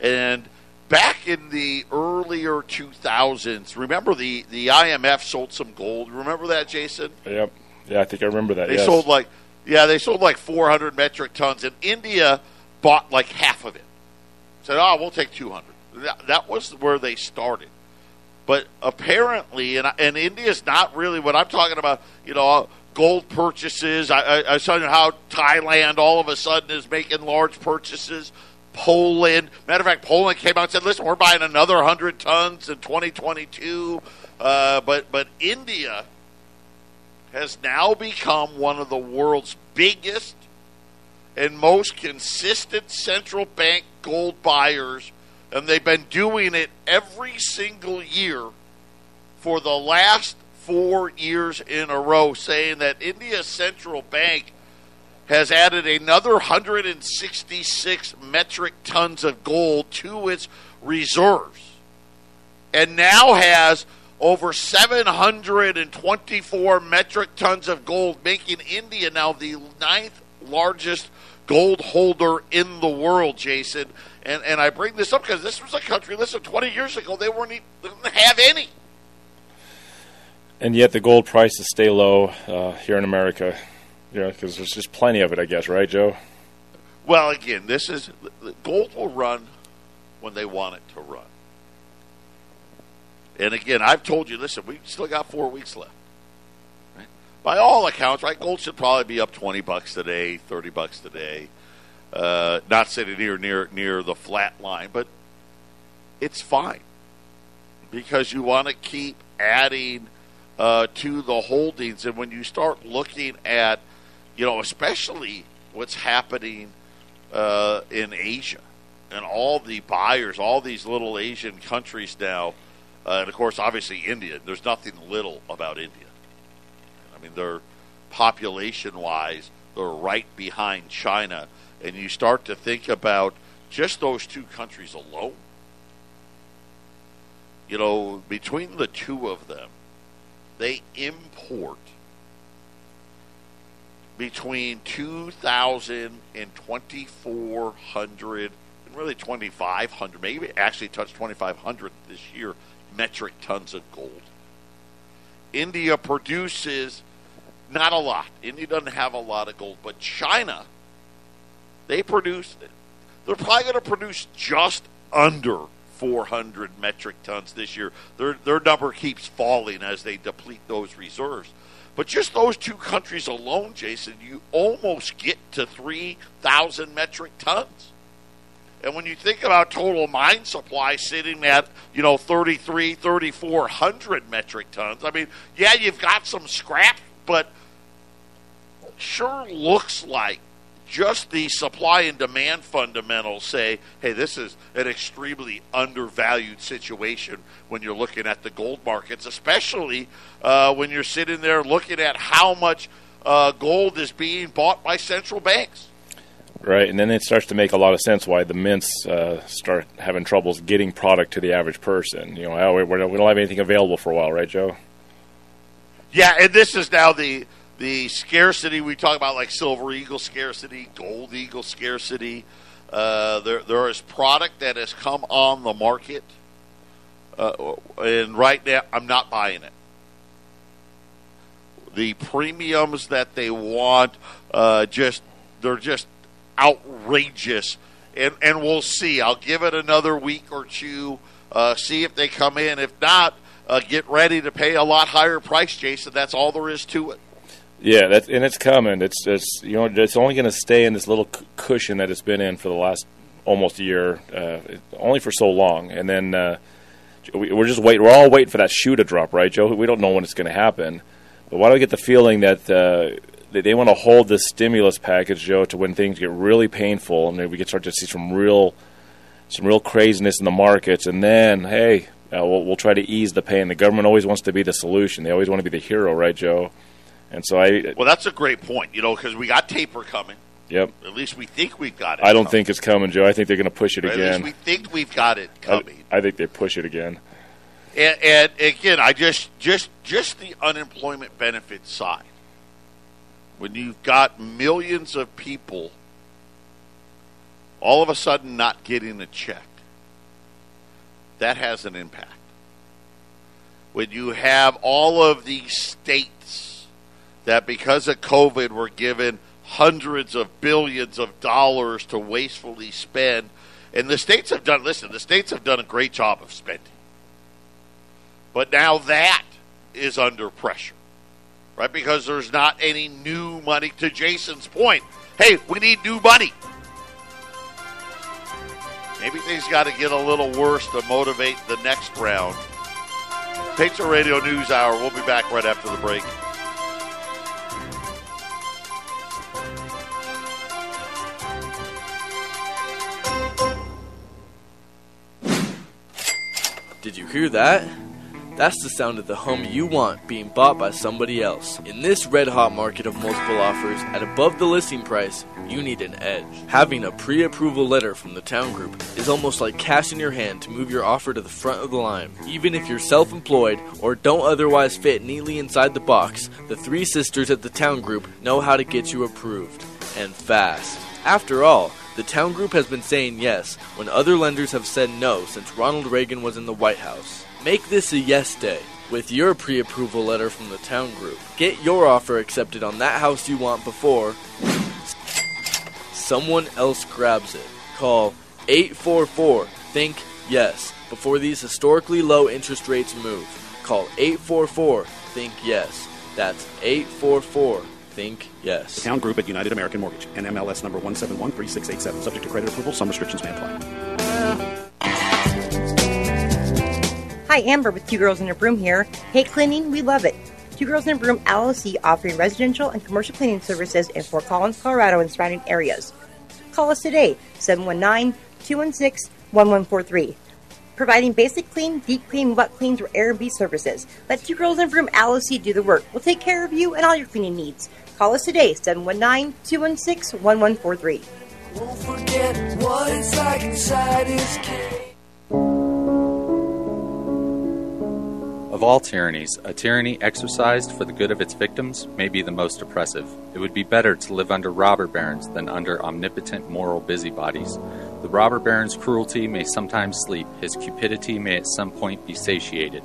And 0.00 0.48
back 0.88 1.28
in 1.28 1.50
the 1.50 1.84
earlier 1.92 2.62
2000s, 2.62 3.76
remember 3.76 4.14
the, 4.14 4.44
the 4.50 4.68
IMF 4.68 5.22
sold 5.22 5.52
some 5.52 5.72
gold. 5.72 6.10
Remember 6.10 6.48
that, 6.48 6.68
Jason? 6.68 7.12
Yep. 7.24 7.52
Yeah, 7.88 8.00
I 8.00 8.04
think 8.04 8.22
I 8.22 8.26
remember 8.26 8.54
that. 8.54 8.68
They 8.68 8.76
yes. 8.76 8.86
sold 8.86 9.06
like, 9.06 9.26
yeah, 9.66 9.86
they 9.86 9.98
sold 9.98 10.20
like 10.20 10.36
400 10.36 10.96
metric 10.96 11.32
tons, 11.34 11.64
and 11.64 11.74
India 11.82 12.40
bought 12.82 13.10
like 13.10 13.26
half 13.26 13.64
of 13.64 13.76
it. 13.76 13.82
Said, 14.62 14.76
oh, 14.78 14.96
we'll 15.00 15.10
take 15.10 15.32
200. 15.32 15.64
That, 16.04 16.26
that 16.26 16.48
was 16.48 16.70
where 16.74 16.98
they 16.98 17.16
started. 17.16 17.68
But 18.46 18.66
apparently, 18.82 19.76
and, 19.76 19.90
and 19.98 20.16
India's 20.16 20.64
not 20.64 20.96
really 20.96 21.20
what 21.20 21.36
I'm 21.36 21.48
talking 21.48 21.78
about, 21.78 22.02
you 22.24 22.34
know, 22.34 22.68
gold 22.94 23.28
purchases. 23.28 24.10
I, 24.10 24.20
I, 24.20 24.54
I 24.54 24.58
saw 24.58 24.78
how 24.80 25.12
Thailand 25.30 25.98
all 25.98 26.18
of 26.18 26.28
a 26.28 26.36
sudden 26.36 26.70
is 26.70 26.90
making 26.90 27.22
large 27.22 27.60
purchases. 27.60 28.32
Poland, 28.78 29.50
matter 29.66 29.80
of 29.82 29.86
fact, 29.86 30.02
Poland 30.02 30.38
came 30.38 30.52
out 30.56 30.64
and 30.64 30.72
said, 30.72 30.84
"Listen, 30.84 31.04
we're 31.04 31.16
buying 31.16 31.42
another 31.42 31.76
100 31.76 32.18
tons 32.18 32.68
in 32.68 32.78
2022." 32.78 34.00
Uh, 34.40 34.80
but 34.80 35.10
but 35.10 35.28
India 35.40 36.04
has 37.32 37.58
now 37.62 37.94
become 37.94 38.58
one 38.58 38.78
of 38.78 38.88
the 38.88 38.96
world's 38.96 39.56
biggest 39.74 40.34
and 41.36 41.58
most 41.58 41.96
consistent 41.96 42.90
central 42.90 43.44
bank 43.44 43.84
gold 44.02 44.42
buyers 44.42 45.12
and 45.52 45.66
they've 45.66 45.84
been 45.84 46.04
doing 46.10 46.54
it 46.54 46.70
every 46.86 47.38
single 47.38 48.02
year 48.02 48.44
for 49.40 49.60
the 49.60 49.70
last 49.70 50.36
four 50.60 51.10
years 51.16 51.60
in 51.60 51.90
a 51.90 51.98
row, 51.98 52.34
saying 52.34 52.78
that 52.78 53.00
India's 53.00 53.46
central 53.46 54.02
bank 54.02 54.52
has 55.28 55.50
added 55.50 55.86
another 55.86 56.32
166 56.32 58.14
metric 58.22 58.74
tons 58.84 59.24
of 59.24 59.42
gold 59.44 59.90
to 59.90 60.28
its 60.28 60.48
reserves 60.82 61.68
and 62.72 62.96
now 62.96 63.34
has 63.34 63.84
over 64.20 64.52
724 64.52 66.80
metric 66.80 67.28
tons 67.36 67.68
of 67.68 67.84
gold, 67.84 68.18
making 68.24 68.58
India 68.68 69.10
now 69.10 69.32
the 69.32 69.54
ninth 69.80 70.20
largest 70.42 71.08
gold 71.46 71.80
holder 71.80 72.42
in 72.50 72.80
the 72.80 72.88
world, 72.88 73.36
Jason. 73.36 73.86
And 74.24 74.42
and 74.42 74.60
I 74.60 74.70
bring 74.70 74.96
this 74.96 75.12
up 75.12 75.22
because 75.22 75.40
this 75.42 75.62
was 75.62 75.74
a 75.74 75.80
country. 75.80 76.16
Listen, 76.16 76.40
20 76.40 76.70
years 76.70 76.96
ago 76.96 77.16
they 77.16 77.28
weren't 77.28 77.52
even, 77.52 77.64
didn't 77.82 78.06
have 78.06 78.40
any. 78.40 78.70
And 80.60 80.74
yet 80.74 80.90
the 80.90 80.98
gold 81.00 81.26
prices 81.26 81.68
stay 81.70 81.88
low 81.88 82.32
uh, 82.48 82.72
here 82.72 82.98
in 82.98 83.04
America. 83.04 83.56
Yeah, 84.12 84.28
because 84.28 84.56
there's 84.56 84.70
just 84.70 84.92
plenty 84.92 85.20
of 85.20 85.32
it, 85.32 85.38
I 85.38 85.44
guess, 85.44 85.68
right, 85.68 85.88
Joe? 85.88 86.16
Well, 87.06 87.30
again, 87.30 87.66
this 87.66 87.88
is 87.88 88.10
gold 88.62 88.94
will 88.94 89.08
run 89.08 89.46
when 90.20 90.34
they 90.34 90.44
want 90.44 90.76
it 90.76 90.82
to 90.94 91.00
run. 91.00 91.24
And 93.38 93.54
again, 93.54 93.82
I've 93.82 94.02
told 94.02 94.28
you, 94.28 94.36
listen, 94.36 94.64
we 94.66 94.80
still 94.84 95.06
got 95.06 95.30
four 95.30 95.50
weeks 95.50 95.76
left. 95.76 95.92
By 97.42 97.58
all 97.58 97.86
accounts, 97.86 98.22
right, 98.22 98.38
gold 98.38 98.60
should 98.60 98.76
probably 98.76 99.04
be 99.04 99.20
up 99.20 99.32
twenty 99.32 99.60
bucks 99.60 99.94
today, 99.94 100.36
thirty 100.36 100.70
bucks 100.70 100.98
today. 100.98 101.48
Uh, 102.12 102.60
not 102.68 102.88
sitting 102.88 103.16
here 103.16 103.38
near 103.38 103.68
near 103.72 104.02
the 104.02 104.14
flat 104.14 104.60
line, 104.60 104.90
but 104.92 105.06
it's 106.20 106.40
fine 106.40 106.80
because 107.90 108.32
you 108.32 108.42
want 108.42 108.66
to 108.66 108.74
keep 108.74 109.16
adding 109.38 110.08
uh, 110.58 110.88
to 110.94 111.22
the 111.22 111.40
holdings, 111.42 112.04
and 112.04 112.16
when 112.16 112.30
you 112.32 112.42
start 112.42 112.84
looking 112.84 113.36
at, 113.44 113.78
you 114.38 114.46
know, 114.46 114.60
especially 114.60 115.44
what's 115.74 115.94
happening 115.94 116.72
uh, 117.34 117.82
in 117.90 118.14
Asia 118.14 118.62
and 119.10 119.22
all 119.22 119.58
the 119.58 119.80
buyers, 119.80 120.38
all 120.38 120.62
these 120.62 120.86
little 120.86 121.18
Asian 121.18 121.58
countries 121.58 122.16
now 122.18 122.54
uh, 123.08 123.20
and 123.20 123.28
of 123.30 123.34
course, 123.34 123.58
obviously, 123.58 124.00
India. 124.00 124.38
There's 124.44 124.66
nothing 124.66 124.92
little 125.08 125.40
about 125.48 125.78
India. 125.78 126.08
I 127.16 127.22
mean, 127.22 127.32
they're 127.34 127.62
population 128.10 128.98
wise, 128.98 129.50
they're 129.74 129.86
right 129.86 130.26
behind 130.36 130.90
China. 130.90 131.48
And 131.82 131.96
you 131.96 132.10
start 132.10 132.44
to 132.46 132.54
think 132.54 132.86
about 132.86 133.32
just 133.70 134.00
those 134.00 134.26
two 134.26 134.42
countries 134.42 134.92
alone. 134.92 135.32
You 137.66 137.78
know, 137.78 138.22
between 138.28 138.76
the 138.76 138.86
two 138.86 139.28
of 139.30 139.48
them, 139.48 139.70
they 140.58 140.82
import 140.94 141.78
between 144.18 144.80
2,000 144.84 146.18
and 146.34 146.54
2,400, 146.54 148.52
and 148.86 148.96
really 148.96 149.14
2,500, 149.14 150.20
maybe 150.20 150.50
actually 150.56 150.88
touched 150.88 151.14
2,500 151.14 151.92
this 152.08 152.20
year 152.34 152.54
metric 152.96 153.32
tons 153.40 153.74
of 153.74 153.82
gold. 153.92 154.22
India 155.52 155.96
produces 155.96 157.02
not 157.70 157.92
a 157.92 157.98
lot. 157.98 158.26
India 158.42 158.66
doesn't 158.66 158.92
have 158.92 159.14
a 159.14 159.20
lot 159.20 159.48
of 159.48 159.56
gold, 159.56 159.78
but 159.82 159.98
China, 160.00 160.64
they 161.86 162.02
produce, 162.02 162.56
they're 163.24 163.36
probably 163.36 163.62
going 163.62 163.74
to 163.74 163.80
produce 163.80 164.26
just 164.36 164.82
under 165.12 165.60
400 165.96 166.78
metric 166.80 167.16
tons 167.22 167.52
this 167.52 167.76
year. 167.76 167.92
Their, 168.16 168.34
their 168.44 168.60
number 168.60 168.92
keeps 168.92 169.26
falling 169.26 169.82
as 169.82 170.02
they 170.02 170.16
deplete 170.16 170.60
those 170.66 170.96
reserves. 170.96 171.50
But 171.98 172.06
just 172.06 172.32
those 172.32 172.56
two 172.56 172.74
countries 172.74 173.26
alone, 173.26 173.74
Jason, 173.74 174.14
you 174.24 174.40
almost 174.52 175.18
get 175.18 175.36
to 175.50 175.66
3,000 175.66 176.94
metric 176.94 177.32
tons. 177.38 177.90
And 178.84 178.94
when 178.94 179.04
you 179.04 179.16
think 179.16 179.42
about 179.42 179.72
total 179.72 180.06
mine 180.06 180.44
supply 180.44 180.94
sitting 180.94 181.44
at, 181.44 181.66
you 181.92 182.04
know, 182.04 182.16
33, 182.16 182.94
3,400 182.94 184.30
metric 184.30 184.70
tons, 184.70 185.02
I 185.02 185.10
mean, 185.10 185.26
yeah, 185.56 185.74
you've 185.74 185.98
got 185.98 186.24
some 186.24 186.46
scrap, 186.46 187.00
but 187.26 187.50
sure 188.96 189.50
looks 189.50 190.06
like 190.06 190.38
just 190.88 191.30
the 191.30 191.48
supply 191.48 192.02
and 192.02 192.18
demand 192.18 192.64
fundamentals 192.64 193.44
say, 193.44 193.78
hey, 194.00 194.12
this 194.12 194.38
is 194.38 194.56
an 194.74 194.88
extremely 194.88 195.60
undervalued 195.72 196.60
situation 196.60 197.38
when 197.68 197.82
you're 197.82 197.96
looking 197.96 198.26
at 198.26 198.42
the 198.42 198.50
gold 198.50 198.80
markets, 198.84 199.26
especially 199.26 200.08
uh, 200.42 200.74
when 200.74 200.90
you're 200.90 201.04
sitting 201.04 201.40
there 201.40 201.62
looking 201.62 202.00
at 202.00 202.16
how 202.16 202.54
much 202.54 202.88
uh, 203.24 203.52
gold 203.52 203.98
is 203.98 204.10
being 204.10 204.48
bought 204.48 204.82
by 204.82 204.96
central 204.96 205.40
banks. 205.40 205.88
Right, 206.60 206.88
and 206.88 206.98
then 206.98 207.10
it 207.10 207.22
starts 207.22 207.46
to 207.46 207.54
make 207.54 207.72
a 207.72 207.76
lot 207.76 207.94
of 207.94 208.00
sense 208.00 208.26
why 208.26 208.42
the 208.42 208.54
mints 208.54 209.06
uh, 209.06 209.46
start 209.46 209.86
having 209.98 210.24
troubles 210.24 210.60
getting 210.60 210.90
product 210.90 211.34
to 211.34 211.40
the 211.40 211.52
average 211.52 211.80
person. 211.80 212.34
You 212.34 212.48
know, 212.48 212.84
we 212.84 212.96
don't 212.96 213.28
have 213.28 213.38
anything 213.38 213.60
available 213.60 213.96
for 213.96 214.10
a 214.10 214.16
while, 214.16 214.32
right, 214.32 214.48
Joe? 214.48 214.76
Yeah, 216.10 216.34
and 216.40 216.52
this 216.52 216.74
is 216.74 216.90
now 216.90 217.12
the 217.12 217.46
the 217.78 218.08
scarcity 218.08 218.80
we 218.80 218.96
talk 218.96 219.16
about, 219.16 219.34
like 219.34 219.50
silver 219.50 219.90
eagle 219.92 220.18
scarcity, 220.18 220.88
gold 220.94 221.32
eagle 221.32 221.62
scarcity. 221.62 222.44
Uh, 222.92 223.40
there 223.40 223.62
there 223.62 223.88
is 223.88 224.00
product 224.00 224.60
that 224.60 224.76
has 224.76 224.92
come 224.92 225.24
on 225.28 225.62
the 225.62 225.74
market, 225.74 226.24
uh, 227.38 227.74
and 227.98 228.36
right 228.36 228.64
now 228.66 228.82
I'm 228.92 229.06
not 229.06 229.30
buying 229.30 229.62
it. 229.62 229.72
The 231.94 232.14
premiums 232.14 233.08
that 233.08 233.34
they 233.34 233.50
want, 233.50 234.12
uh, 234.52 234.86
just 234.86 235.22
they're 235.60 235.76
just 235.76 236.06
outrageous. 236.58 237.76
And, 238.16 238.34
and 238.42 238.60
we'll 238.60 238.82
see. 238.82 239.20
I'll 239.20 239.36
give 239.36 239.62
it 239.62 239.74
another 239.74 240.16
week 240.16 240.50
or 240.50 240.64
two, 240.64 241.20
uh, 241.52 241.76
see 241.76 242.02
if 242.02 242.16
they 242.16 242.26
come 242.26 242.58
in. 242.58 242.80
If 242.80 242.92
not, 243.00 243.34
uh, 243.68 243.80
get 243.80 244.08
ready 244.08 244.40
to 244.40 244.50
pay 244.50 244.74
a 244.74 244.82
lot 244.82 245.08
higher 245.08 245.38
price, 245.38 245.76
Jason. 245.76 246.12
That's 246.12 246.34
all 246.34 246.50
there 246.50 246.68
is 246.68 246.84
to 246.86 247.12
it. 247.12 247.20
Yeah, 247.80 248.08
that's, 248.08 248.28
and 248.28 248.44
it's 248.44 248.58
coming. 248.58 249.02
It's 249.02 249.26
it's 249.26 249.62
you 249.62 249.74
know 249.74 249.84
it's 249.86 250.16
only 250.16 250.34
going 250.34 250.46
to 250.46 250.52
stay 250.52 250.84
in 250.84 250.94
this 250.94 251.06
little 251.06 251.28
cushion 251.56 251.98
that 251.98 252.10
it's 252.10 252.22
been 252.22 252.40
in 252.40 252.56
for 252.56 252.68
the 252.68 252.74
last 252.74 253.06
almost 253.44 253.78
a 253.78 253.84
year, 253.84 254.20
uh, 254.34 254.58
only 254.98 255.20
for 255.20 255.30
so 255.30 255.48
long, 255.48 255.90
and 255.90 256.08
then 256.08 256.34
uh, 256.34 256.58
we, 257.32 257.50
are 257.50 257.64
just 257.64 257.80
waiting. 257.80 258.02
We're 258.02 258.10
all 258.10 258.30
waiting 258.30 258.50
for 258.50 258.58
that 258.58 258.70
shoe 258.70 258.96
to 258.96 259.04
drop, 259.04 259.32
right, 259.32 259.50
Joe? 259.50 259.72
We 259.74 259.86
don't 259.86 260.00
know 260.00 260.10
when 260.10 260.24
it's 260.24 260.34
going 260.34 260.48
to 260.48 260.52
happen, 260.52 261.02
but 261.50 261.58
why 261.58 261.68
do 261.68 261.76
I 261.76 261.78
get 261.78 261.90
the 261.90 261.96
feeling 261.96 262.40
that 262.40 262.68
uh, 262.68 263.20
they, 263.52 263.60
they 263.60 263.74
want 263.74 263.88
to 263.88 263.94
hold 263.94 264.28
this 264.28 264.46
stimulus 264.46 264.98
package, 264.98 265.40
Joe, 265.40 265.64
to 265.66 265.76
when 265.76 265.94
things 265.94 266.18
get 266.18 266.30
really 266.30 266.68
painful 266.68 267.28
and 267.28 267.50
we 267.50 267.56
can 267.56 267.66
start 267.66 267.84
to 267.84 267.92
see 267.92 268.06
some 268.06 268.32
real, 268.32 268.74
some 269.48 269.66
real 269.66 269.80
craziness 269.80 270.40
in 270.40 270.44
the 270.44 270.50
markets, 270.50 271.06
and 271.06 271.22
then 271.22 271.64
hey, 271.64 272.08
uh, 272.32 272.44
we'll, 272.44 272.64
we'll 272.64 272.76
try 272.76 272.92
to 272.92 273.02
ease 273.02 273.32
the 273.32 273.42
pain. 273.42 273.68
The 273.68 273.74
government 273.74 274.06
always 274.06 274.26
wants 274.26 274.42
to 274.42 274.52
be 274.52 274.62
the 274.62 274.72
solution. 274.72 275.24
They 275.24 275.30
always 275.30 275.48
want 275.48 275.60
to 275.60 275.70
be 275.70 275.78
the 275.78 275.82
hero, 275.82 276.12
right, 276.12 276.34
Joe? 276.34 276.70
And 277.30 277.44
so 277.44 277.58
I. 277.58 277.94
Well, 277.96 278.06
that's 278.06 278.26
a 278.26 278.30
great 278.30 278.60
point. 278.60 278.94
You 278.94 279.02
know, 279.02 279.14
because 279.14 279.36
we 279.36 279.46
got 279.46 279.68
taper 279.68 280.02
coming. 280.02 280.36
Yep. 280.70 280.92
At 281.06 281.14
least 281.14 281.36
we 281.36 281.46
think 281.46 281.78
we've 281.78 281.96
got 281.96 282.18
it. 282.18 282.24
I 282.24 282.32
don't 282.32 282.44
coming. 282.44 282.50
think 282.50 282.68
it's 282.68 282.80
coming, 282.80 283.10
Joe. 283.10 283.24
I 283.24 283.32
think 283.32 283.48
they're 283.48 283.56
going 283.56 283.64
to 283.64 283.70
push 283.70 283.96
it 283.96 284.04
Or 284.04 284.08
At 284.08 284.14
again. 284.14 284.42
least 284.42 284.44
we 284.44 284.50
think 284.52 284.92
we've 284.92 285.14
got 285.14 285.38
it 285.38 285.50
I, 285.62 285.66
coming. 285.66 286.04
I 286.10 286.20
think 286.20 286.36
they 286.36 286.46
push 286.46 286.76
it 286.76 286.84
again. 286.84 287.18
And, 287.96 288.22
and 288.22 288.52
again, 288.60 289.00
I 289.00 289.12
just 289.12 289.50
just 289.58 289.88
just 290.02 290.38
the 290.40 290.54
unemployment 290.60 291.36
benefit 291.38 291.86
side. 291.86 292.24
When 293.58 293.74
you've 293.74 294.00
got 294.02 294.38
millions 294.38 295.16
of 295.16 295.34
people 295.36 295.90
all 297.80 298.02
of 298.02 298.08
a 298.08 298.14
sudden 298.14 298.56
not 298.56 298.84
getting 298.84 299.20
a 299.20 299.26
check, 299.26 299.62
that 301.38 301.56
has 301.56 301.84
an 301.86 301.96
impact. 301.96 302.32
When 303.92 304.10
you 304.10 304.30
have 304.30 304.76
all 304.82 305.22
of 305.22 305.44
these 305.44 305.76
states 305.80 306.28
that 307.48 307.66
because 307.66 308.08
of 308.08 308.20
COVID 308.20 308.72
were 308.72 308.90
given 308.90 309.38
hundreds 309.64 310.34
of 310.34 310.60
billions 310.60 311.18
of 311.18 311.40
dollars 311.40 312.04
to 312.04 312.18
wastefully 312.18 312.90
spend, 312.90 313.48
and 313.94 314.06
the 314.06 314.18
states 314.18 314.50
have 314.50 314.64
done, 314.64 314.84
listen, 314.84 315.10
the 315.12 315.18
states 315.18 315.50
have 315.50 315.64
done 315.64 315.80
a 315.80 315.82
great 315.82 316.12
job 316.12 316.42
of 316.42 316.52
spending. 316.52 316.92
But 318.52 318.70
now 318.70 318.98
that 318.98 319.44
is 319.94 320.18
under 320.18 320.50
pressure, 320.50 320.92
right? 321.74 321.90
Because 321.90 322.26
there's 322.26 322.52
not 322.52 322.76
any 322.82 323.08
new 323.08 323.62
money. 323.62 323.92
To 323.96 324.10
Jason's 324.10 324.66
point, 324.66 325.02
hey, 325.38 325.56
we 325.70 325.78
need 325.78 326.04
new 326.04 326.20
money. 326.20 326.52
Maybe 329.22 329.38
things 329.38 329.66
got 329.68 329.86
to 329.86 329.98
get 329.98 330.12
a 330.12 330.18
little 330.18 330.52
worse 330.52 330.86
to 330.88 331.02
motivate 331.08 331.56
the 331.66 331.76
next 331.76 332.14
round. 332.18 332.54
Patriot 333.76 334.08
Radio 334.08 334.38
News 334.40 334.70
Hour. 334.70 334.98
We'll 334.98 335.08
be 335.10 335.22
back 335.22 335.50
right 335.50 335.64
after 335.64 335.88
the 335.88 335.96
break. 335.96 336.24
Did 347.08 347.16
you 347.16 347.26
hear 347.26 347.48
that? 347.48 347.88
That's 348.56 348.82
the 348.82 348.90
sound 348.90 349.18
of 349.18 349.26
the 349.26 349.34
home 349.34 349.64
you 349.64 349.86
want 349.86 350.28
being 350.28 350.48
bought 350.48 350.76
by 350.76 350.90
somebody 350.90 351.42
else. 351.42 351.80
In 351.86 352.02
this 352.02 352.26
red 352.26 352.48
hot 352.48 352.74
market 352.74 353.06
of 353.06 353.14
multiple 353.14 353.56
offers 353.56 353.98
at 354.14 354.22
above 354.22 354.58
the 354.58 354.66
listing 354.66 355.00
price, 355.00 355.46
you 355.70 355.80
need 355.80 356.02
an 356.02 356.22
edge. 356.22 356.44
Having 356.66 357.04
a 357.04 357.12
pre 357.12 357.44
approval 357.44 357.88
letter 357.88 358.14
from 358.14 358.34
the 358.34 358.42
town 358.42 358.74
group 358.74 359.02
is 359.16 359.26
almost 359.26 359.62
like 359.62 359.78
cash 359.78 360.12
in 360.12 360.20
your 360.20 360.32
hand 360.32 360.60
to 360.60 360.70
move 360.70 360.90
your 360.90 361.02
offer 361.02 361.32
to 361.32 361.40
the 361.40 361.48
front 361.48 361.82
of 361.82 361.90
the 361.90 361.96
line. 361.96 362.30
Even 362.46 362.74
if 362.74 362.86
you're 362.90 362.98
self 362.98 363.32
employed 363.32 363.80
or 364.02 364.14
don't 364.14 364.42
otherwise 364.46 364.98
fit 364.98 365.24
neatly 365.24 365.58
inside 365.58 365.94
the 365.94 366.00
box, 366.00 366.50
the 366.68 366.76
three 366.76 367.06
sisters 367.06 367.50
at 367.50 367.62
the 367.62 367.70
town 367.70 368.02
group 368.02 368.28
know 368.42 368.60
how 368.60 368.76
to 368.76 368.84
get 368.84 369.14
you 369.14 369.24
approved. 369.24 369.82
And 370.18 370.34
fast. 370.34 371.00
After 371.24 371.64
all, 371.64 371.90
the 372.18 372.24
town 372.24 372.52
group 372.52 372.72
has 372.72 372.88
been 372.88 373.00
saying 373.00 373.38
yes 373.38 373.76
when 373.94 374.08
other 374.08 374.36
lenders 374.36 374.72
have 374.72 374.84
said 374.84 375.08
no 375.08 375.44
since 375.44 375.78
Ronald 375.78 376.08
Reagan 376.08 376.42
was 376.42 376.56
in 376.56 376.66
the 376.66 376.72
White 376.72 376.96
House. 376.98 377.44
Make 377.64 377.88
this 377.88 378.12
a 378.12 378.18
yes 378.18 378.56
day 378.56 378.80
with 379.08 379.30
your 379.30 379.54
pre 379.54 379.78
approval 379.78 380.24
letter 380.24 380.50
from 380.50 380.68
the 380.68 380.78
town 380.78 381.14
group. 381.14 381.38
Get 381.56 381.80
your 381.84 382.08
offer 382.08 382.38
accepted 382.38 382.82
on 382.82 382.98
that 382.98 383.20
house 383.20 383.48
you 383.48 383.56
want 383.56 383.84
before 383.84 384.34
someone 386.12 386.66
else 386.76 387.04
grabs 387.04 387.54
it. 387.54 387.68
Call 387.98 388.34
844 388.66 389.66
Think 389.92 390.16
Yes 390.50 390.92
before 391.10 391.38
these 391.38 391.60
historically 391.60 392.20
low 392.20 392.48
interest 392.48 392.88
rates 392.88 393.14
move. 393.22 393.46
Call 393.84 394.08
844 394.18 395.04
Think 395.04 395.52
Yes. 395.64 396.08
That's 396.34 396.66
844 396.82 397.82
Think 398.18 398.48
Yes. 398.64 399.04
Town 399.04 399.20
Group 399.20 399.38
at 399.38 399.46
United 399.46 399.70
American 399.70 400.00
Mortgage. 400.00 400.26
NMLS 400.34 400.82
number 400.82 400.98
1713687. 400.98 402.20
Subject 402.20 402.42
to 402.42 402.50
credit 402.50 402.68
approval. 402.68 402.92
Some 402.92 403.06
restrictions 403.06 403.44
may 403.44 403.50
apply. 403.50 403.78
Hi, 407.48 407.60
Amber 407.60 407.92
with 407.92 408.04
Two 408.08 408.18
Girls 408.18 408.40
in 408.40 408.48
a 408.48 408.56
Broom 408.56 408.76
here. 408.76 409.04
Hey, 409.32 409.44
cleaning, 409.44 409.92
we 409.92 410.02
love 410.02 410.24
it. 410.24 410.34
Two 410.76 410.86
Girls 410.86 411.06
in 411.06 411.16
a 411.16 411.20
Broom 411.20 411.38
LLC 411.44 411.94
offering 412.02 412.36
residential 412.36 412.90
and 412.90 413.04
commercial 413.04 413.36
cleaning 413.36 413.60
services 413.60 414.08
in 414.08 414.24
Fort 414.24 414.46
Collins, 414.46 414.82
Colorado 414.82 415.20
and 415.20 415.30
surrounding 415.30 415.62
areas. 415.68 416.12
Call 416.72 416.90
us 416.90 417.00
today, 417.00 417.36
719-216-1143. 417.60 420.34
Providing 420.96 421.32
basic 421.32 421.70
clean, 421.70 422.00
deep 422.00 422.28
clean, 422.28 422.56
wet 422.56 422.72
cleans, 422.72 423.00
or 423.00 423.08
air 423.14 423.30
and 423.30 423.38
B 423.38 423.48
services. 423.48 424.08
Let 424.28 424.42
Two 424.42 424.56
Girls 424.56 424.80
in 424.80 424.88
a 424.88 424.90
Broom 424.90 425.06
LLC 425.12 425.62
do 425.62 425.72
the 425.72 425.84
work. 425.84 426.04
We'll 426.12 426.20
take 426.20 426.40
care 426.40 426.64
of 426.64 426.72
you 426.72 426.96
and 426.96 427.06
all 427.06 427.14
your 427.14 427.28
cleaning 427.28 427.54
needs. 427.54 427.88
Call 428.18 428.34
us 428.34 428.44
today, 428.44 428.74
719-216-1143. 428.74 431.22
Won't 431.76 431.98
forget 431.98 432.82
what 432.82 433.12
it's 433.12 433.36
like 433.36 433.62
inside 433.62 434.26
his. 434.26 434.58
Of 438.72 438.82
all 438.82 438.98
tyrannies, 438.98 439.56
a 439.62 439.72
tyranny 439.72 440.20
exercised 440.20 440.90
for 440.90 441.04
the 441.04 441.12
good 441.12 441.30
of 441.30 441.40
its 441.40 441.54
victims 441.54 442.08
may 442.16 442.28
be 442.28 442.42
the 442.42 442.50
most 442.50 442.82
oppressive. 442.82 443.32
It 443.54 443.60
would 443.60 443.72
be 443.72 443.84
better 443.84 444.16
to 444.16 444.34
live 444.34 444.50
under 444.50 444.72
robber 444.72 445.06
barons 445.06 445.48
than 445.50 445.68
under 445.68 446.04
omnipotent 446.04 446.68
moral 446.68 446.98
busybodies. 446.98 447.78
The 448.22 448.28
robber 448.28 448.58
baron's 448.58 448.96
cruelty 448.96 449.46
may 449.46 449.62
sometimes 449.62 450.18
sleep, 450.26 450.48
his 450.60 450.74
cupidity 450.74 451.38
may 451.38 451.58
at 451.58 451.68
some 451.68 451.92
point 451.92 452.26
be 452.26 452.34
satiated. 452.34 453.04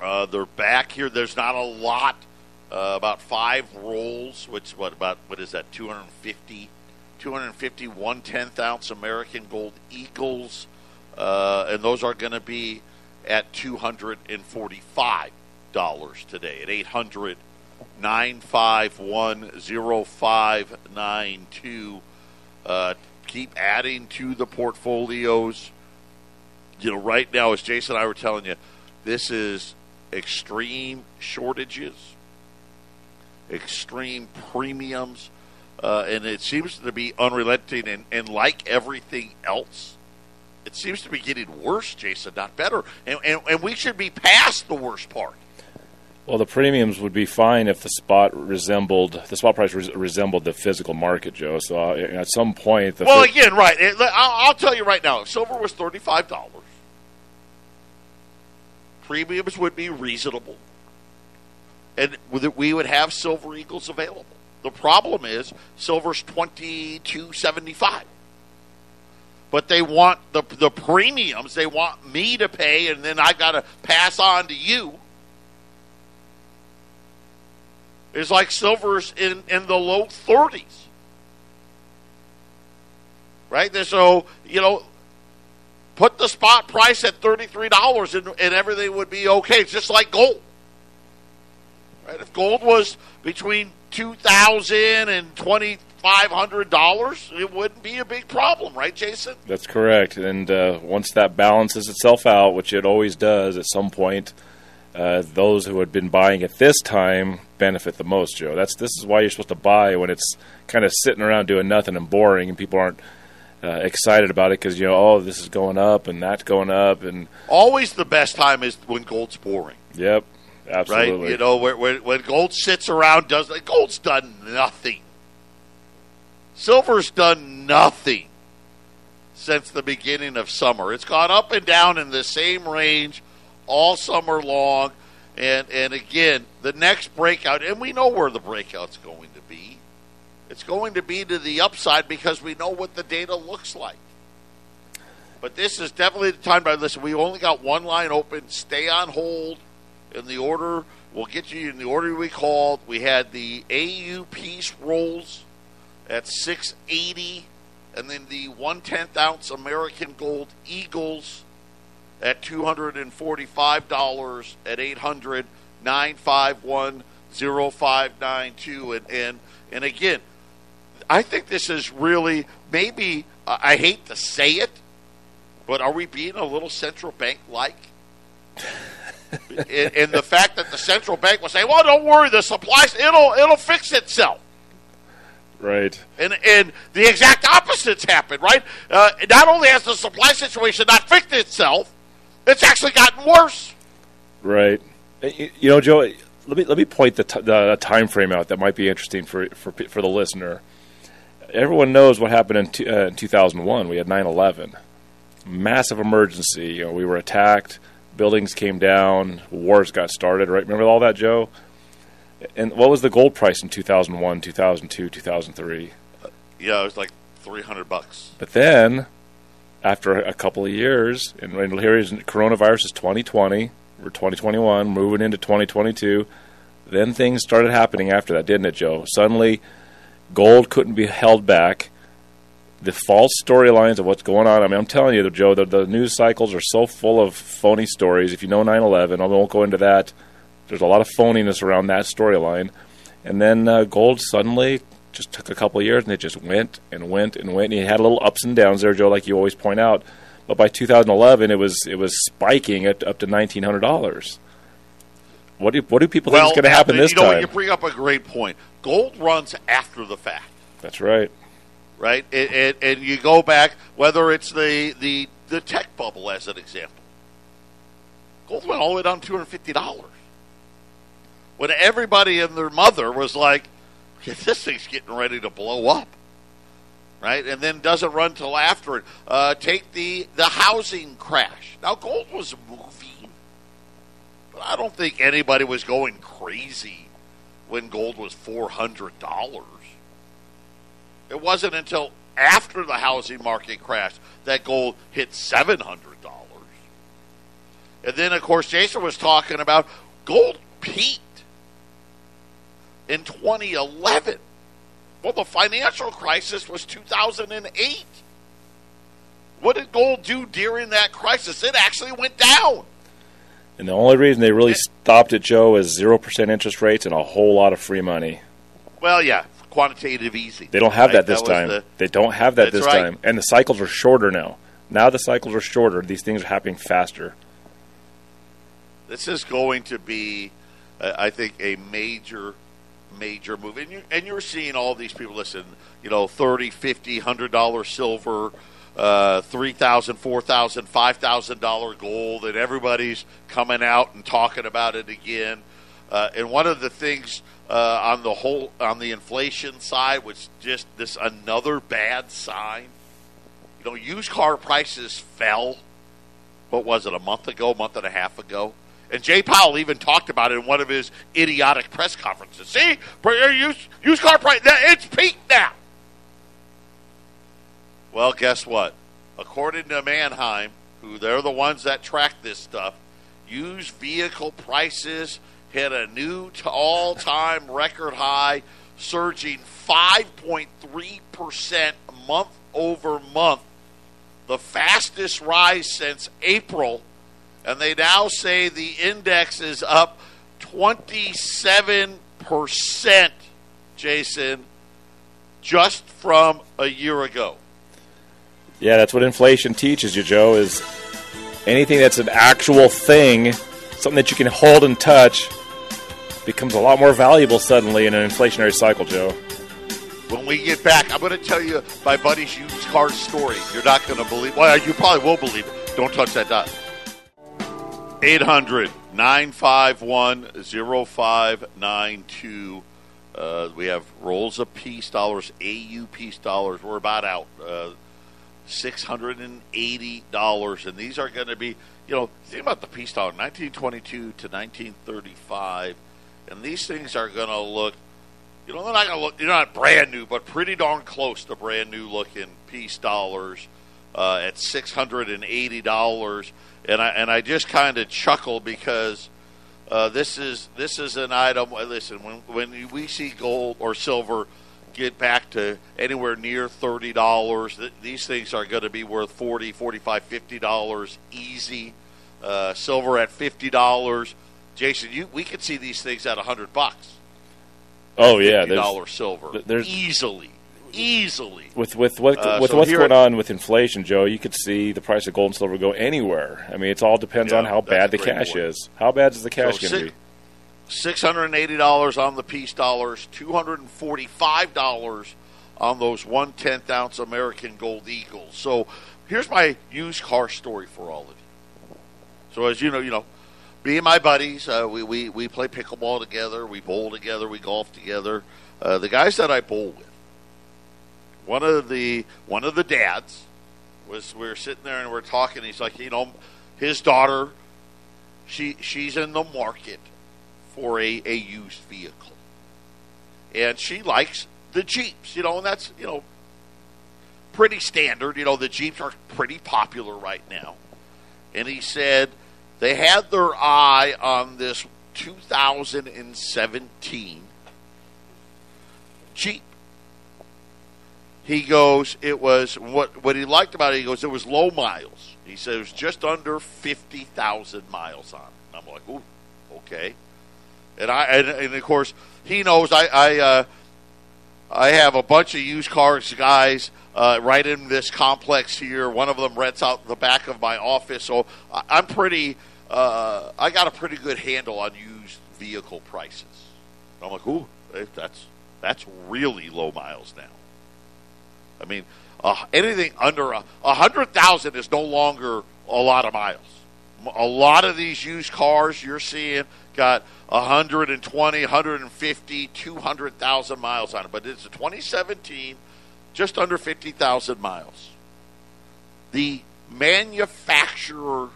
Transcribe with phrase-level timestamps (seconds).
[0.00, 1.10] Uh, they're back here.
[1.10, 2.16] There's not a lot,
[2.72, 5.70] uh, about five rolls, which what about what is that?
[5.70, 6.70] 250,
[7.18, 10.66] 250 one tenth ounce American Gold Eagles,
[11.18, 12.80] uh, and those are going to be
[13.26, 15.30] at two hundred and forty five
[15.74, 17.36] dollars today at eight hundred
[18.00, 22.00] nine five one zero five nine two.
[22.66, 22.94] Uh,
[23.28, 25.70] keep adding to the portfolios.
[26.80, 28.56] You know, right now, as Jason and I were telling you,
[29.04, 29.74] this is
[30.12, 31.94] extreme shortages,
[33.50, 35.30] extreme premiums,
[35.82, 37.86] uh, and it seems to be unrelenting.
[37.86, 39.96] And, and like everything else,
[40.64, 42.84] it seems to be getting worse, Jason, not better.
[43.06, 45.34] And, and, and we should be past the worst part.
[46.26, 50.44] Well, the premiums would be fine if the spot resembled the spot price res- resembled
[50.44, 51.60] the physical market, Joe.
[51.60, 53.76] So uh, at some point, the Well, fi- again, right.
[53.78, 56.52] It, I'll, I'll tell you right now, silver was thirty-five dollars.
[59.04, 60.56] Premiums would be reasonable,
[61.96, 62.16] and
[62.56, 64.26] we would have silver eagles available.
[64.64, 68.02] The problem is silver's twenty-two seventy-five,
[69.52, 71.54] but they want the the premiums.
[71.54, 74.98] They want me to pay, and then I got to pass on to you.
[78.16, 80.82] It's like silver's in in the low thirties
[83.50, 83.72] right?
[83.72, 84.82] There- So you know,
[85.94, 89.60] put the spot price at thirty three dollars, and, and everything would be okay.
[89.60, 90.40] It's just like gold,
[92.06, 92.20] right?
[92.20, 98.04] If gold was between two thousand and twenty five hundred dollars, it wouldn't be a
[98.04, 99.34] big problem, right, Jason?
[99.46, 100.16] that's correct.
[100.16, 104.32] And uh, once that balances itself out, which it always does at some point,
[104.96, 108.54] uh, those who had been buying at this time benefit the most, Joe.
[108.54, 110.36] That's this is why you're supposed to buy when it's
[110.68, 113.00] kind of sitting around doing nothing and boring, and people aren't
[113.62, 116.70] uh, excited about it because you know, oh, this is going up and that's going
[116.70, 120.24] up, and Always the best time is when gold's boring, yep,
[120.68, 121.24] absolutely.
[121.24, 121.30] right?
[121.32, 125.02] You know, where, when gold sits around, does gold's done nothing.
[126.54, 128.28] Silver's done nothing
[129.34, 130.94] since the beginning of summer.
[130.94, 133.22] It's gone up and down in the same range
[133.66, 134.92] all summer long.
[135.36, 139.78] And and again, the next breakout, and we know where the breakout's going to be.
[140.48, 143.96] It's going to be to the upside because we know what the data looks like.
[145.40, 147.02] But this is definitely the time to listen.
[147.02, 148.48] We only got one line open.
[148.48, 149.58] Stay on hold
[150.14, 150.84] in the order.
[151.12, 152.80] We'll get you in the order we called.
[152.86, 155.44] We had the AU Peace rolls
[156.08, 157.46] at 680
[157.96, 161.42] and then the 110th ounce American Gold Eagles
[162.22, 165.46] at $245 at 800
[165.84, 167.02] 951
[167.32, 169.38] 0592 and and
[169.70, 170.20] and again
[171.08, 174.70] I think this is really maybe I I hate to say it
[175.66, 177.76] but are we being a little central bank like
[179.50, 182.94] and, and the fact that the central bank will say well don't worry the supplies
[182.94, 184.40] it'll it'll fix itself
[185.60, 186.02] right.
[186.18, 188.62] and and the exact opposites happen, right?
[188.90, 191.92] Uh, not only has the supply situation not fixed itself,
[192.46, 193.74] it's actually gotten worse.
[194.42, 194.80] Right.
[195.22, 196.10] You know, Joe.
[196.48, 199.24] Let me let me point the, t- the time frame out that might be interesting
[199.24, 200.60] for for for the listener.
[201.52, 203.88] Everyone knows what happened in, two, uh, in 2001.
[203.88, 204.74] We had 9/11,
[205.44, 206.74] massive emergency.
[206.74, 207.80] You know, we were attacked,
[208.16, 210.48] buildings came down, wars got started.
[210.48, 210.62] Right?
[210.62, 211.48] Remember all that, Joe?
[212.54, 215.90] And what was the gold price in 2001, 2002, 2003?
[216.60, 218.30] Yeah, it was like three hundred bucks.
[218.38, 219.06] But then,
[219.82, 225.38] after a couple of years, and, here is coronavirus is 2020, We're 2021, moving into
[225.38, 226.26] 2022.
[226.88, 229.04] Then things started happening after that, didn't it, Joe?
[229.08, 229.60] Suddenly,
[230.34, 231.90] gold couldn't be held back.
[232.82, 234.62] The false storylines of what's going on.
[234.62, 237.86] I mean, I'm telling you, Joe, the, the news cycles are so full of phony
[237.86, 238.32] stories.
[238.32, 240.12] If you know 9 11, I won't go into that.
[240.68, 242.70] There's a lot of phoniness around that storyline.
[243.24, 244.82] And then uh, gold suddenly
[245.16, 247.72] just took a couple of years and it just went and went and went.
[247.72, 250.02] And it had a little ups and downs there, Joe, like you always point out.
[250.46, 254.38] But by 2011, it was it was spiking at up to $1,900.
[255.58, 257.40] What do what do people well, think is going to happen this you know, time?
[257.40, 258.56] You bring up a great point.
[258.82, 260.44] Gold runs after the fact.
[260.82, 261.30] That's right.
[261.98, 266.46] Right, and, and, and you go back whether it's the, the the tech bubble as
[266.46, 267.02] an example.
[268.48, 270.10] Gold went all the way down to two hundred fifty dollars
[271.56, 273.64] when everybody and their mother was like,
[274.24, 276.08] "This thing's getting ready to blow up."
[277.20, 279.04] Right, and then doesn't run till after it.
[279.26, 281.78] Uh, take the the housing crash.
[281.82, 283.30] Now gold was moving,
[284.52, 287.08] but I don't think anybody was going crazy
[287.68, 289.64] when gold was four hundred dollars.
[291.30, 296.46] It wasn't until after the housing market crashed that gold hit seven hundred dollars.
[298.04, 299.88] And then, of course, Jason was talking about
[300.24, 301.20] gold peaked
[303.08, 304.38] in 2011.
[305.22, 308.04] Well, the financial crisis was 2008.
[309.60, 311.62] What did gold do during that crisis?
[311.64, 312.84] It actually went down.
[313.78, 317.22] And the only reason they really stopped it, Joe, is 0% interest rates and a
[317.22, 318.40] whole lot of free money.
[319.00, 320.68] Well, yeah, quantitative easy.
[320.70, 321.14] They don't have right?
[321.14, 321.68] that this that time.
[321.68, 323.02] The, they don't have that this right.
[323.02, 323.18] time.
[323.22, 324.56] And the cycles are shorter now.
[324.88, 326.00] Now the cycles are shorter.
[326.02, 327.34] These things are happening faster.
[329.08, 330.50] this is going to be,
[331.00, 332.54] uh, I think, a major,
[333.18, 333.76] major move.
[333.78, 335.64] And, you, and you're seeing all these people, listen,
[336.02, 338.52] you know, 30 50 $100 silver,
[338.96, 345.62] uh, $3,000, $4,000, $5,000 gold, and everybody's coming out and talking about it again.
[346.10, 350.48] Uh, and one of the things uh, on the whole, on the inflation side, was
[350.60, 352.86] just this another bad sign.
[353.80, 355.78] You know, used car prices fell
[356.70, 358.74] what was it, a month ago, month and a half ago?
[359.10, 362.66] And Jay Powell even talked about it in one of his idiotic press conferences.
[362.68, 365.70] See, used, used car price, it's peaked now.
[368.12, 368.94] Well, guess what?
[369.38, 372.94] According to Manheim, who they're the ones that track this stuff,
[373.48, 375.38] used vehicle prices
[375.70, 378.62] hit a new to all-time record high,
[378.98, 381.92] surging 5.3%
[382.26, 383.60] month over month
[384.46, 387.02] the fastest rise since April,
[387.66, 390.18] and they now say the index is up
[390.60, 393.30] 27%,
[393.96, 394.64] Jason,
[395.60, 397.56] just from a year ago.
[398.78, 400.80] Yeah, that's what inflation teaches you, Joe, is
[401.66, 405.48] anything that's an actual thing, something that you can hold and touch,
[406.44, 409.30] becomes a lot more valuable suddenly in an inflationary cycle, Joe.
[410.28, 413.56] When we get back, I'm going to tell you my buddy's used car story.
[413.72, 414.56] You're not going to believe.
[414.56, 415.96] Well, you probably will believe it.
[415.96, 416.68] Don't touch that dot.
[418.22, 422.82] 800 951 0592.
[423.34, 426.82] Uh, we have rolls of peace dollars, AU peace dollars.
[426.82, 427.46] We're about out.
[427.64, 427.90] Uh,
[428.68, 430.86] $680.
[430.86, 431.76] And these are going to be,
[432.08, 435.96] you know, think about the peace dollar, 1922 to 1935.
[436.48, 437.94] And these things are going to look,
[438.66, 441.44] you know, they're not going to look, they're not brand new, but pretty darn close
[441.44, 443.68] to brand new looking peace dollars
[444.16, 446.52] uh, at $680.
[446.88, 449.28] And I, and I just kind of chuckle because
[449.90, 451.70] uh, this is this is an item.
[451.72, 454.46] Listen, when when we see gold or silver
[454.94, 459.32] get back to anywhere near thirty dollars, th- these things are going to be worth
[459.32, 461.92] 40 45 50 dollars easy.
[462.42, 464.34] Uh, silver at fifty dollars.
[464.76, 467.14] Jason, you we could see these things at a hundred bucks.
[468.16, 469.50] Oh yeah, there's, dollar silver.
[469.52, 470.50] th- there's- easily,
[470.92, 471.66] easily.
[471.74, 474.92] with with what Uh, with so what's going on with inflation, Joe, you could see
[474.92, 476.66] the price of gold and silver go anywhere.
[476.72, 478.64] I mean, it all depends Yeah, on how bad the cash point.
[478.64, 478.88] is.
[478.96, 480.16] How bad is the cash So going to be?
[480.88, 485.34] Six hundred and eighty dollars on the peace dollars, two hundred and forty-five dollars
[485.78, 488.54] on those one tenth ounce American Gold Eagles.
[488.56, 488.86] So
[489.26, 491.96] here's my used car story for all of you.
[492.54, 493.24] So as you know, you know,
[493.84, 497.58] me and my buddies, uh, we, we we play pickleball together, we bowl together, we
[497.58, 498.42] golf together.
[498.80, 500.06] Uh, the guys that I bowl with,
[501.46, 503.44] one of the one of the dads
[504.08, 505.62] was we were sitting there and we're talking.
[505.62, 506.32] He's like, you know,
[506.76, 507.50] his daughter,
[508.46, 510.00] she she's in the market
[510.74, 512.32] for a, a used vehicle.
[513.54, 516.22] And she likes the Jeeps, you know, and that's, you know,
[517.54, 518.36] pretty standard.
[518.36, 520.74] You know, the Jeeps are pretty popular right now.
[521.54, 522.28] And he said,
[522.80, 524.84] they had their eye on this
[525.14, 527.42] 2017
[529.34, 529.62] Jeep.
[531.46, 533.98] He goes, it was what what he liked about it.
[533.98, 535.36] He goes, it was low miles.
[535.44, 538.76] He said it was just under 50,000 miles on it.
[538.76, 539.22] I'm like, ooh,
[539.76, 540.14] okay.
[540.98, 543.64] And I and, and of course he knows I I uh,
[544.72, 549.08] I have a bunch of used cars guys uh, right in this complex here.
[549.08, 552.56] One of them rents out the back of my office, so I, I'm pretty.
[552.90, 556.44] Uh, I got a pretty good handle on used vehicle prices.
[557.22, 557.66] I'm like, ooh,
[558.16, 558.46] that's
[558.80, 560.55] that's really low miles now.
[561.80, 562.04] I mean,
[562.42, 566.60] uh, anything under a, hundred thousand is no longer a lot of miles.
[567.34, 569.64] A lot of these used cars you're seeing
[569.94, 575.74] got 120, 150, 200,000 miles on it, but it's a 2017,
[576.34, 578.10] just under 50,000 miles.
[579.32, 581.48] The manufacturer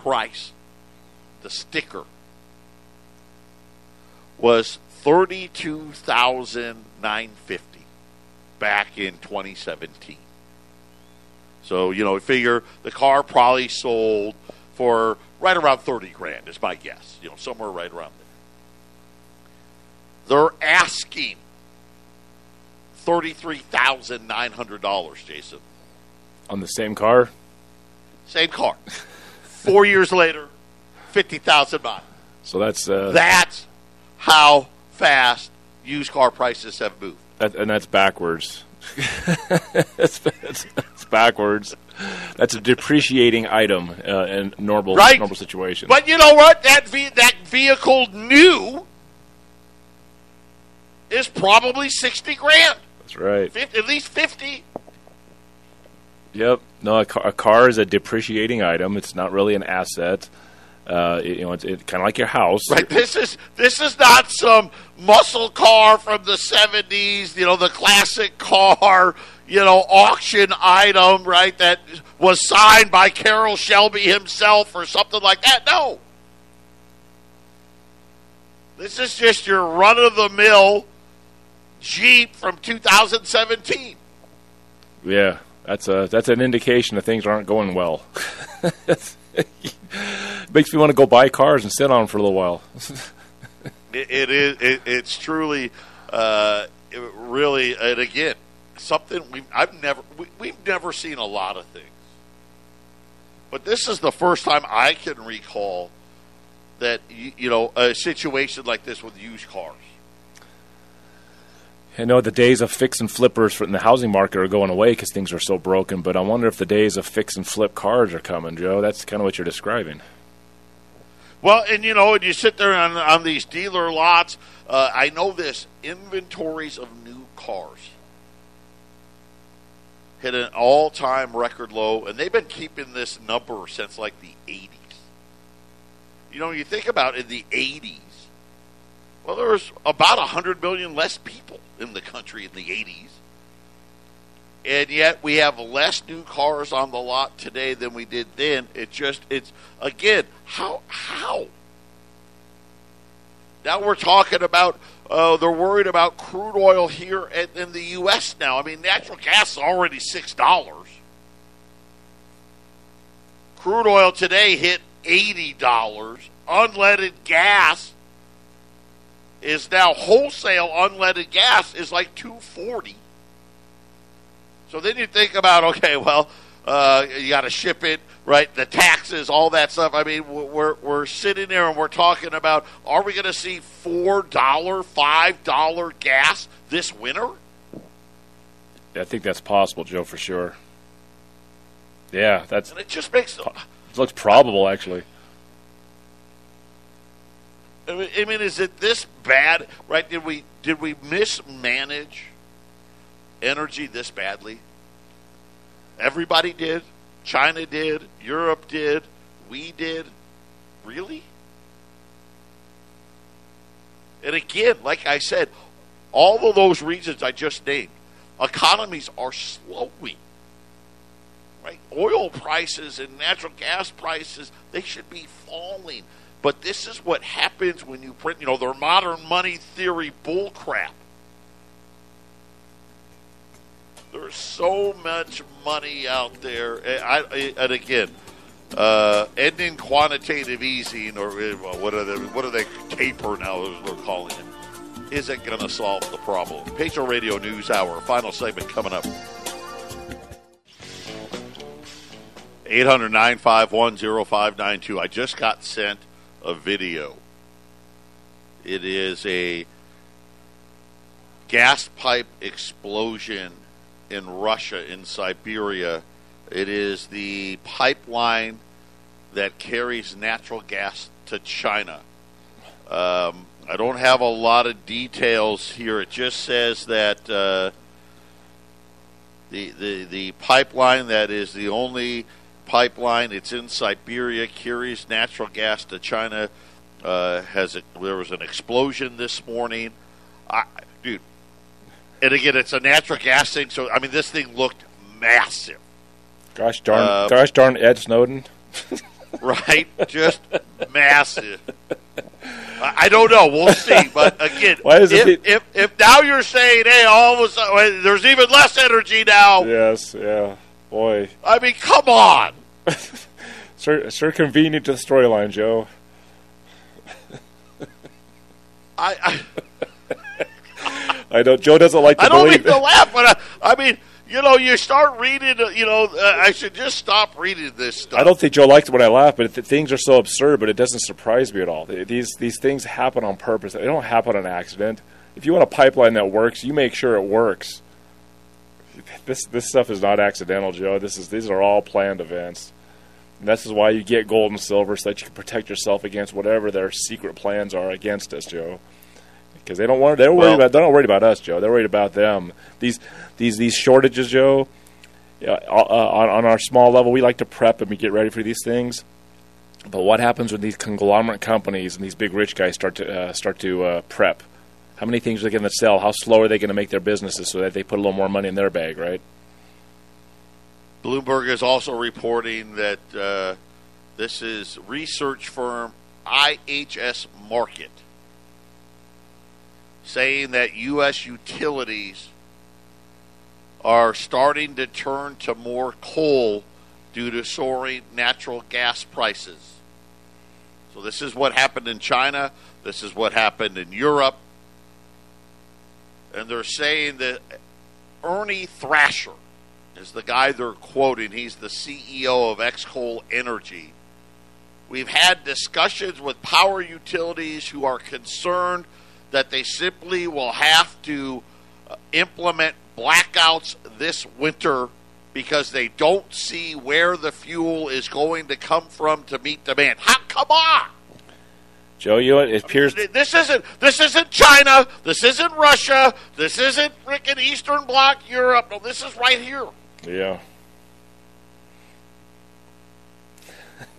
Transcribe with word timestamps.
price, 0.00 0.52
the 1.42 1.50
sticker, 1.50 2.04
was 4.38 4.78
32,950 5.02 7.71
back 8.62 8.96
in 8.96 9.18
2017. 9.18 10.16
So, 11.64 11.90
you 11.90 12.04
know, 12.04 12.16
figure 12.20 12.62
the 12.84 12.92
car 12.92 13.24
probably 13.24 13.66
sold 13.66 14.36
for 14.74 15.18
right 15.40 15.56
around 15.56 15.78
30 15.78 16.10
grand, 16.10 16.48
is 16.48 16.62
my 16.62 16.76
guess. 16.76 17.18
You 17.20 17.30
know, 17.30 17.34
somewhere 17.36 17.70
right 17.70 17.92
around 17.92 18.12
there. 20.28 20.28
They're 20.28 20.50
asking 20.62 21.38
$33,900, 23.04 25.26
Jason. 25.26 25.58
On 26.48 26.60
the 26.60 26.68
same 26.68 26.94
car? 26.94 27.30
Same 28.26 28.48
car. 28.48 28.76
Four 29.42 29.84
years 29.86 30.12
later, 30.12 30.46
50,000 31.10 31.82
miles. 31.82 32.02
So 32.44 32.60
that's. 32.60 32.88
Uh, 32.88 33.10
That's 33.10 33.66
how 34.18 34.68
fast 34.92 35.50
used 35.84 36.12
car 36.12 36.30
prices 36.30 36.78
have 36.78 37.02
moved. 37.02 37.18
That, 37.42 37.54
and 37.56 37.68
that's 37.70 37.86
backwards. 37.86 38.64
that's, 39.96 40.18
that's, 40.18 40.64
that's 40.74 41.04
backwards. 41.06 41.76
That's 42.36 42.54
a 42.54 42.60
depreciating 42.60 43.46
item 43.46 43.90
uh, 44.06 44.24
in 44.26 44.54
normal 44.58 44.96
Right. 44.96 45.18
normal 45.18 45.36
situation. 45.36 45.88
But 45.88 46.08
you 46.08 46.18
know 46.18 46.34
what? 46.34 46.62
That 46.62 46.88
ve- 46.88 47.10
that 47.10 47.34
vehicle 47.44 48.06
new 48.12 48.86
is 51.10 51.28
probably 51.28 51.90
60 51.90 52.34
grand. 52.36 52.78
That's 53.00 53.16
right. 53.16 53.52
50, 53.52 53.78
at 53.78 53.86
least 53.86 54.08
50. 54.08 54.64
Yep. 56.32 56.60
No, 56.82 56.98
a 57.00 57.04
car, 57.04 57.26
a 57.26 57.32
car 57.32 57.68
is 57.68 57.78
a 57.78 57.84
depreciating 57.84 58.62
item. 58.62 58.96
It's 58.96 59.14
not 59.14 59.30
really 59.32 59.54
an 59.54 59.62
asset. 59.62 60.28
Uh, 60.86 61.20
it- 61.22 61.38
you 61.38 61.42
know, 61.44 61.52
it's 61.52 61.64
it, 61.64 61.86
kind 61.86 62.02
of 62.02 62.06
like 62.06 62.18
your 62.18 62.26
house. 62.26 62.62
Right. 62.70 62.88
This 62.88 63.14
is 63.16 63.38
this 63.56 63.80
is 63.80 63.98
not 63.98 64.30
some 64.30 64.70
muscle 64.98 65.48
car 65.50 65.98
from 65.98 66.24
the 66.24 66.32
70s, 66.36 67.36
you 67.36 67.44
know, 67.46 67.56
the 67.56 67.68
classic 67.68 68.36
car, 68.38 69.14
you 69.46 69.60
know, 69.64 69.78
auction 69.88 70.52
item, 70.60 71.24
right, 71.24 71.56
that 71.58 71.80
was 72.18 72.46
signed 72.46 72.90
by 72.90 73.10
Carroll 73.10 73.56
Shelby 73.56 74.00
himself 74.02 74.74
or 74.74 74.84
something 74.86 75.20
like 75.22 75.42
that. 75.42 75.60
No. 75.66 75.98
This 78.78 78.98
is 78.98 79.14
just 79.16 79.46
your 79.46 79.64
run 79.64 79.98
of 79.98 80.16
the 80.16 80.28
mill 80.28 80.86
Jeep 81.80 82.34
from 82.36 82.56
2017. 82.58 83.96
Yeah, 85.04 85.38
that's 85.64 85.88
a 85.88 86.06
that's 86.10 86.28
an 86.28 86.40
indication 86.40 86.94
that 86.96 87.02
things 87.02 87.26
aren't 87.26 87.46
going 87.46 87.74
well. 87.74 88.02
Makes 90.52 90.72
me 90.72 90.78
want 90.78 90.90
to 90.90 90.94
go 90.94 91.06
buy 91.06 91.28
cars 91.28 91.64
and 91.64 91.72
sit 91.72 91.90
on 91.90 92.02
them 92.02 92.06
for 92.06 92.18
a 92.18 92.22
little 92.22 92.36
while. 92.36 92.62
It, 93.92 94.10
it 94.10 94.30
is. 94.30 94.56
It, 94.60 94.80
it's 94.86 95.18
truly, 95.18 95.70
uh, 96.10 96.66
it 96.90 96.98
really, 97.14 97.76
and 97.76 98.00
again, 98.00 98.36
something 98.78 99.22
we 99.30 99.42
I've 99.54 99.80
never 99.82 100.02
we, 100.16 100.26
we've 100.38 100.66
never 100.66 100.92
seen 100.92 101.18
a 101.18 101.24
lot 101.24 101.56
of 101.56 101.66
things, 101.66 101.86
but 103.50 103.64
this 103.64 103.88
is 103.88 104.00
the 104.00 104.12
first 104.12 104.44
time 104.44 104.64
I 104.68 104.94
can 104.94 105.22
recall 105.22 105.90
that 106.78 107.00
you, 107.10 107.32
you 107.36 107.50
know 107.50 107.72
a 107.76 107.94
situation 107.94 108.64
like 108.64 108.84
this 108.84 109.02
with 109.02 109.20
used 109.20 109.48
cars. 109.48 109.76
I 111.98 112.04
know 112.04 112.22
the 112.22 112.30
days 112.30 112.62
of 112.62 112.72
fix 112.72 113.00
and 113.00 113.10
flippers 113.10 113.60
in 113.60 113.72
the 113.72 113.80
housing 113.80 114.10
market 114.10 114.40
are 114.40 114.48
going 114.48 114.70
away 114.70 114.92
because 114.92 115.12
things 115.12 115.32
are 115.32 115.38
so 115.38 115.58
broken. 115.58 116.00
But 116.00 116.16
I 116.16 116.20
wonder 116.20 116.46
if 116.46 116.56
the 116.56 116.64
days 116.64 116.96
of 116.96 117.04
fix 117.04 117.36
and 117.36 117.46
flip 117.46 117.74
cars 117.74 118.14
are 118.14 118.20
coming, 118.20 118.56
Joe. 118.56 118.80
That's 118.80 119.04
kind 119.04 119.20
of 119.20 119.24
what 119.24 119.36
you're 119.36 119.44
describing. 119.44 120.00
Well, 121.42 121.64
and 121.68 121.84
you 121.84 121.92
know, 121.92 122.14
and 122.14 122.22
you 122.22 122.32
sit 122.32 122.56
there 122.56 122.72
on 122.72 122.96
on 122.96 123.24
these 123.24 123.44
dealer 123.44 123.92
lots. 123.92 124.38
Uh, 124.66 124.90
I 124.94 125.10
know 125.10 125.32
this 125.32 125.66
inventories 125.82 126.78
of 126.78 127.04
new 127.04 127.26
cars 127.36 127.90
hit 130.20 130.34
an 130.34 130.54
all 130.54 130.88
time 130.88 131.36
record 131.36 131.72
low, 131.72 132.06
and 132.06 132.16
they've 132.16 132.32
been 132.32 132.46
keeping 132.46 132.92
this 132.94 133.20
number 133.20 133.66
since 133.66 133.98
like 133.98 134.14
the 134.20 134.34
'80s. 134.48 134.68
You 136.32 136.38
know, 136.38 136.52
you 136.52 136.64
think 136.64 136.86
about 136.86 137.16
in 137.16 137.28
the 137.28 137.44
'80s. 137.50 137.98
Well, 139.24 139.36
there 139.36 139.50
was 139.50 139.72
about 139.84 140.18
hundred 140.20 140.62
million 140.62 140.94
less 140.94 141.18
people 141.18 141.60
in 141.82 141.92
the 141.92 142.00
country 142.00 142.44
in 142.44 142.52
the 142.52 142.64
'80s, 142.64 143.08
and 144.64 144.88
yet 144.88 145.22
we 145.22 145.36
have 145.36 145.58
less 145.58 146.02
new 146.08 146.22
cars 146.22 146.72
on 146.72 146.90
the 146.90 146.98
lot 146.98 147.36
today 147.36 147.74
than 147.74 147.92
we 147.94 148.04
did 148.04 148.26
then. 148.36 148.68
It 148.74 148.90
just 148.90 149.22
it's 149.28 149.52
again 149.80 150.24
how 150.44 150.82
how. 150.86 151.46
Now 153.64 153.80
we're 153.80 153.94
talking 153.94 154.42
about 154.42 154.78
uh, 155.10 155.36
they're 155.36 155.50
worried 155.50 155.86
about 155.86 156.16
crude 156.16 156.56
oil 156.56 156.88
here 156.88 157.26
in, 157.26 157.48
in 157.54 157.72
the 157.72 157.82
U.S. 157.82 158.34
now. 158.40 158.58
I 158.58 158.62
mean, 158.62 158.80
natural 158.80 159.18
gas 159.18 159.52
is 159.52 159.58
already 159.58 159.98
six 159.98 160.34
dollars. 160.34 160.88
Crude 163.56 163.86
oil 163.86 164.10
today 164.10 164.56
hit 164.56 164.80
eighty 165.04 165.52
dollars. 165.52 166.28
Unleaded 166.48 167.12
gas 167.24 167.92
is 169.42 169.70
now 169.70 169.94
wholesale 169.94 170.68
unleaded 170.68 171.30
gas 171.30 171.74
is 171.74 171.92
like 171.92 172.14
two 172.14 172.34
forty. 172.40 172.96
So 174.70 174.80
then 174.80 174.96
you 174.96 175.06
think 175.06 175.34
about 175.34 175.64
okay, 175.64 175.96
well, 175.96 176.28
uh, 176.66 177.06
you 177.18 177.28
got 177.28 177.42
to 177.42 177.50
ship 177.50 177.84
it, 177.84 178.00
right? 178.24 178.52
The 178.54 178.66
taxes, 178.66 179.28
all 179.28 179.50
that 179.50 179.72
stuff. 179.72 179.94
I 179.94 180.04
mean, 180.04 180.28
we're 180.28 180.74
we're 180.74 181.06
sitting 181.06 181.48
there 181.48 181.68
and 181.68 181.76
we're 181.76 181.88
talking 181.88 182.34
about 182.34 182.66
are 182.86 183.02
we 183.02 183.12
going 183.12 183.24
to 183.24 183.32
see 183.32 183.58
four 183.60 184.22
dollar, 184.22 184.82
five 184.82 185.42
dollar 185.44 185.92
gas 186.00 186.48
this 186.70 186.94
winter? 186.94 187.28
I 188.94 189.04
think 189.04 189.22
that's 189.22 189.40
possible, 189.40 189.84
Joe, 189.84 190.04
for 190.04 190.18
sure. 190.18 190.56
Yeah, 192.12 192.44
that's 192.46 192.70
And 192.70 192.78
it 192.78 192.88
just 192.88 193.12
makes. 193.12 193.38
it 193.38 193.98
looks 193.98 194.12
probable 194.12 194.68
actually. 194.68 195.02
I 198.00 198.24
mean, 198.24 198.40
is 198.40 198.58
it 198.58 198.78
this 198.78 199.06
bad? 199.22 199.66
Right? 199.88 200.08
Did 200.08 200.24
we 200.24 200.44
did 200.62 200.80
we 200.80 200.94
mismanage 201.02 202.26
energy 203.40 203.86
this 203.86 204.10
badly? 204.10 204.60
Everybody 205.98 206.52
did. 206.52 206.82
China 207.24 207.66
did. 207.66 208.02
Europe 208.20 208.68
did. 208.68 209.02
We 209.48 209.72
did. 209.72 210.06
Really? 210.84 211.22
And 214.24 214.34
again, 214.34 214.76
like 214.84 215.06
I 215.06 215.18
said, 215.18 215.48
all 216.12 216.48
of 216.48 216.54
those 216.54 216.82
reasons 216.82 217.22
I 217.22 217.32
just 217.32 217.66
named, 217.66 217.88
economies 218.40 219.10
are 219.18 219.32
slowing. 219.32 220.16
Right? 221.64 221.78
Oil 221.96 222.30
prices 222.30 222.98
and 222.98 223.18
natural 223.18 223.52
gas 223.56 223.90
prices, 223.90 224.50
they 224.72 224.80
should 224.80 225.08
be 225.08 225.26
falling. 225.46 226.02
But 226.42 226.60
this 226.60 226.88
is 226.88 227.04
what 227.04 227.22
happens 227.22 227.86
when 227.86 228.02
you 228.02 228.12
print, 228.14 228.40
you 228.40 228.46
know, 228.46 228.56
their 228.56 228.74
modern 228.74 229.26
money 229.28 229.56
theory 229.56 230.12
bullcrap. 230.24 230.90
There's 234.12 234.34
so 234.34 234.92
much 235.04 235.42
money 235.64 236.06
out 236.06 236.42
there. 236.42 236.76
And, 236.76 237.02
I, 237.02 237.54
and 237.56 237.72
again, 237.72 238.10
uh, 238.76 239.26
ending 239.36 239.76
quantitative 239.76 240.62
easing, 240.62 241.16
or 241.16 241.30
uh, 241.30 241.54
what 241.78 241.94
are 241.94 242.04
they? 242.04 242.16
What 242.16 242.44
are 242.44 242.50
they? 242.50 242.64
Taper 242.90 243.36
now, 243.36 243.62
as 243.62 243.82
we're 243.84 244.02
calling 244.02 244.34
it. 244.34 245.12
Isn't 245.12 245.44
going 245.44 245.60
to 245.60 245.68
solve 245.68 246.10
the 246.10 246.18
problem. 246.18 246.64
Patriot 246.74 247.06
Radio 247.06 247.38
News 247.38 247.70
Hour, 247.70 248.00
final 248.02 248.32
segment 248.32 248.68
coming 248.68 248.92
up. 248.92 249.04
800 252.66 253.10
951 253.10 253.96
0592. 254.24 254.98
I 254.98 255.06
just 255.06 255.36
got 255.36 255.62
sent 255.62 255.98
a 256.44 256.54
video. 256.54 257.16
It 258.64 258.84
is 258.84 259.24
a 259.26 259.66
gas 261.48 261.88
pipe 261.96 262.26
explosion 262.40 263.52
in 264.10 264.28
Russia, 264.28 264.90
in 264.90 265.04
Siberia. 265.04 266.02
It 266.50 266.68
is 266.68 267.06
the 267.08 267.58
pipeline 267.64 268.58
that 269.34 269.58
carries 269.58 270.14
natural 270.14 270.60
gas 270.60 271.08
to 271.26 271.38
China. 271.38 272.00
Um, 272.88 273.46
I 273.68 273.76
don't 273.76 273.98
have 273.98 274.20
a 274.20 274.28
lot 274.28 274.66
of 274.66 274.84
details 274.86 275.72
here. 275.72 276.00
It 276.00 276.10
just 276.10 276.40
says 276.40 276.86
that 276.86 277.30
uh, 277.30 277.70
the, 279.50 279.70
the 279.70 280.04
the 280.04 280.32
pipeline 280.32 281.06
that 281.08 281.30
is 281.30 281.52
the 281.52 281.68
only 281.68 282.26
pipeline. 282.72 283.32
It's 283.32 283.52
in 283.52 283.68
Siberia. 283.68 284.46
Carries 284.46 285.06
natural 285.06 285.48
gas 285.52 285.84
to 285.84 285.98
China. 285.98 286.48
Uh, 287.04 287.42
has 287.42 287.76
it, 287.76 287.84
there 288.00 288.16
was 288.16 288.30
an 288.30 288.40
explosion 288.40 289.18
this 289.18 289.46
morning, 289.46 289.90
I, 290.48 290.64
dude. 291.02 291.20
And 292.22 292.32
again, 292.32 292.56
it's 292.56 292.72
a 292.72 292.80
natural 292.80 293.18
gas 293.18 293.52
thing. 293.52 293.68
So 293.68 293.90
I 293.90 293.98
mean, 293.98 294.10
this 294.10 294.30
thing 294.30 294.56
looked 294.56 294.84
massive. 295.20 295.78
Gosh 296.54 296.80
darn! 296.80 297.00
Uh, 297.06 297.28
gosh 297.28 297.50
darn 297.50 297.76
Ed 297.76 297.98
Snowden. 297.98 298.44
right? 299.42 299.86
Just 300.08 300.40
massive. 300.94 301.60
I 302.80 302.94
I 302.96 303.08
don't 303.10 303.30
know. 303.30 303.48
We'll 303.48 303.74
see. 303.74 304.08
But 304.14 304.34
again, 304.40 304.78
if, 304.84 305.46
if 305.46 305.62
if 305.74 305.98
now 305.98 306.20
you're 306.20 306.42
saying, 306.42 306.84
hey, 306.86 307.04
all 307.04 307.34
of 307.34 307.50
a 307.50 307.52
sudden 307.52 308.02
there's 308.02 308.24
even 308.24 308.48
less 308.48 308.78
energy 308.78 309.24
now. 309.24 309.64
yes, 309.64 310.14
yeah, 310.14 310.56
boy, 310.88 311.28
I 311.44 311.58
mean, 311.58 311.74
come 311.74 312.08
on. 312.08 312.54
Sure, 313.78 314.10
sure 314.10 314.32
convenient 314.32 314.84
to 314.86 314.92
the 314.92 314.98
storyline, 314.98 315.50
Joe. 315.50 315.88
I 318.98 319.16
I 319.22 320.44
I 321.30 321.42
know 321.42 321.56
Joe 321.56 321.78
doesn't 321.78 322.02
like 322.02 322.18
to 322.18 322.24
I, 322.24 322.26
I 322.26 322.28
don't 322.28 322.48
mean 322.50 322.62
to 322.62 322.76
laugh, 322.76 323.12
but 323.12 323.38
I, 323.62 323.72
I 323.72 323.76
mean, 323.76 323.96
you 324.28 324.42
know, 324.42 324.56
you 324.58 324.76
start 324.76 325.18
reading. 325.18 325.58
uh, 325.60 325.68
You 325.70 325.86
know, 325.86 326.04
uh, 326.04 326.36
I 326.38 326.52
should 326.52 326.74
just 326.74 326.98
stop 326.98 327.38
reading 327.38 327.72
this 327.76 328.02
stuff. 328.02 328.20
I 328.20 328.24
don't 328.24 328.38
think 328.38 328.52
Joe 328.52 328.66
likes 328.66 328.90
when 328.90 329.00
I 329.00 329.06
laugh, 329.08 329.36
but 329.36 329.54
th- 329.54 329.66
things 329.66 329.92
are 329.92 329.98
so 329.98 330.18
absurd. 330.18 330.60
But 330.60 330.68
it 330.68 330.76
doesn't 330.76 331.00
surprise 331.00 331.54
me 331.54 331.62
at 331.62 331.68
all. 331.68 331.86
These 331.86 332.34
these 332.38 332.58
things 332.60 332.84
happen 332.84 333.24
on 333.24 333.36
purpose. 333.36 333.72
They 333.72 333.84
don't 333.84 334.04
happen 334.04 334.36
on 334.36 334.46
accident. 334.46 335.00
If 335.34 335.46
you 335.46 335.52
want 335.52 335.62
a 335.62 335.66
pipeline 335.66 336.12
that 336.14 336.30
works, 336.30 336.62
you 336.62 336.74
make 336.74 336.92
sure 336.94 337.14
it 337.16 337.22
works. 337.22 337.80
This 339.24 339.44
this 339.46 339.68
stuff 339.68 339.90
is 339.90 340.02
not 340.02 340.20
accidental, 340.20 340.72
Joe. 340.72 340.98
This 340.98 341.16
is 341.16 341.28
these 341.28 341.48
are 341.50 341.62
all 341.62 341.82
planned 341.82 342.20
events. 342.20 342.72
And 343.38 343.48
this 343.48 343.64
is 343.66 343.72
why 343.72 343.90
you 343.90 344.02
get 344.02 344.26
gold 344.28 344.52
and 344.52 344.60
silver 344.60 344.96
so 344.96 345.10
that 345.10 345.20
you 345.20 345.26
can 345.26 345.34
protect 345.34 345.68
yourself 345.68 346.04
against 346.04 346.32
whatever 346.32 346.70
their 346.70 346.90
secret 346.90 347.34
plans 347.34 347.74
are 347.74 347.90
against 347.90 348.32
us, 348.34 348.44
Joe. 348.46 348.78
Because 349.54 349.78
they 349.78 349.86
don't 349.86 350.00
want 350.00 350.18
they're 350.18 350.32
worried 350.32 350.48
Well- 350.48 350.54
about 350.56 350.72
they're 350.72 350.82
not 350.82 350.92
worried 350.92 351.04
about 351.04 351.22
us, 351.22 351.40
Joe. 351.40 351.60
They're 351.60 351.70
worried 351.70 351.86
about 351.86 352.12
them. 352.14 352.52
These 352.80 353.00
these 353.38 353.56
these 353.56 353.74
shortages, 353.74 354.28
Joe. 354.28 354.68
Yeah, 355.40 355.58
uh, 355.68 355.72
on, 355.72 356.28
on 356.28 356.44
our 356.44 356.58
small 356.58 356.92
level, 356.92 357.10
we 357.10 357.20
like 357.20 357.38
to 357.38 357.44
prep 357.44 357.80
and 357.80 357.90
we 357.90 357.96
get 357.96 358.12
ready 358.12 358.30
for 358.30 358.44
these 358.44 358.62
things. 358.64 359.04
But 359.90 360.02
what 360.02 360.20
happens 360.20 360.52
when 360.52 360.60
these 360.60 360.76
conglomerate 360.76 361.40
companies 361.40 361.96
and 361.96 362.04
these 362.04 362.14
big 362.14 362.32
rich 362.32 362.54
guys 362.54 362.74
start 362.74 362.94
to 362.96 363.12
uh, 363.12 363.32
start 363.32 363.58
to 363.60 363.82
uh, 363.84 364.00
prep? 364.02 364.42
How 365.02 365.06
many 365.06 365.18
things 365.18 365.40
are 365.40 365.46
they 365.46 365.50
going 365.50 365.64
to 365.64 365.70
sell? 365.70 365.98
How 365.98 366.12
slow 366.12 366.42
are 366.42 366.46
they 366.46 366.60
going 366.60 366.68
to 366.68 366.74
make 366.74 366.90
their 366.90 367.00
businesses 367.00 367.50
so 367.50 367.58
that 367.58 367.72
they 367.72 367.82
put 367.82 367.96
a 367.96 368.02
little 368.02 368.12
more 368.12 368.28
money 368.28 368.46
in 368.46 368.54
their 368.54 368.70
bag, 368.70 368.98
right? 368.98 369.20
Bloomberg 371.02 371.48
is 371.48 371.60
also 371.60 371.92
reporting 371.98 372.76
that 372.76 373.00
uh, 373.12 373.56
this 374.16 374.42
is 374.42 374.78
research 374.86 375.48
firm 375.48 375.92
IHS 376.24 377.26
Markit 377.50 377.88
saying 380.04 380.52
that 380.52 380.74
U.S. 380.74 381.26
utilities 381.26 382.28
are 383.84 384.14
starting 384.14 384.76
to 384.76 384.86
turn 384.86 385.34
to 385.40 385.56
more 385.56 385.94
coal 386.00 386.62
due 387.12 387.32
to 387.32 387.42
soaring 387.42 388.02
natural 388.14 388.62
gas 388.68 389.02
prices. 389.02 389.74
So, 390.94 391.02
this 391.02 391.20
is 391.20 391.34
what 391.34 391.54
happened 391.54 391.88
in 391.88 391.98
China. 391.98 392.52
This 392.84 393.02
is 393.02 393.16
what 393.16 393.32
happened 393.32 393.76
in 393.76 393.90
Europe. 393.90 394.36
And 396.34 396.48
they're 396.48 396.64
saying 396.64 397.18
that 397.18 397.40
Ernie 398.24 398.66
Thrasher 398.66 399.32
is 399.96 400.12
the 400.12 400.22
guy 400.22 400.52
they're 400.52 400.72
quoting. 400.72 401.32
He's 401.32 401.56
the 401.56 401.68
CEO 401.68 402.52
of 402.52 402.58
Xcoal 402.58 403.22
Energy. 403.30 403.92
We've 404.88 405.08
had 405.08 405.44
discussions 405.44 406.20
with 406.20 406.40
power 406.42 406.80
utilities 406.82 407.68
who 407.68 407.84
are 407.84 407.98
concerned 407.98 408.84
that 409.30 409.50
they 409.50 409.62
simply 409.62 410.26
will 410.26 410.52
have 410.52 411.00
to 411.02 411.42
uh, 411.88 411.96
implement 412.12 412.76
blackouts 412.96 413.76
this 413.98 414.26
winter 414.38 414.88
because 415.32 415.72
they 415.72 415.88
don't 415.88 416.32
see 416.32 416.74
where 416.74 417.16
the 417.16 417.32
fuel 417.32 417.88
is 417.88 418.08
going 418.08 418.48
to 418.48 418.56
come 418.56 418.86
from 418.88 419.24
to 419.24 419.38
meet 419.38 419.64
demand. 419.64 419.98
How, 419.98 420.18
come 420.28 420.50
on! 420.50 420.88
Joe, 422.02 422.16
you 422.16 422.36
it 422.40 422.64
appears 422.64 422.96
This 422.96 423.32
isn't 423.32 423.64
this 423.78 424.00
isn't 424.00 424.28
China. 424.28 424.88
This 425.04 425.22
isn't 425.22 425.52
Russia. 425.52 426.12
This 426.34 426.58
isn't 426.58 426.92
freaking 427.06 427.38
Eastern 427.38 427.84
Bloc 427.84 428.28
Europe. 428.28 428.66
No, 428.72 428.80
this 428.80 429.04
is 429.04 429.16
right 429.16 429.38
here. 429.38 429.68
yeah. 430.04 430.40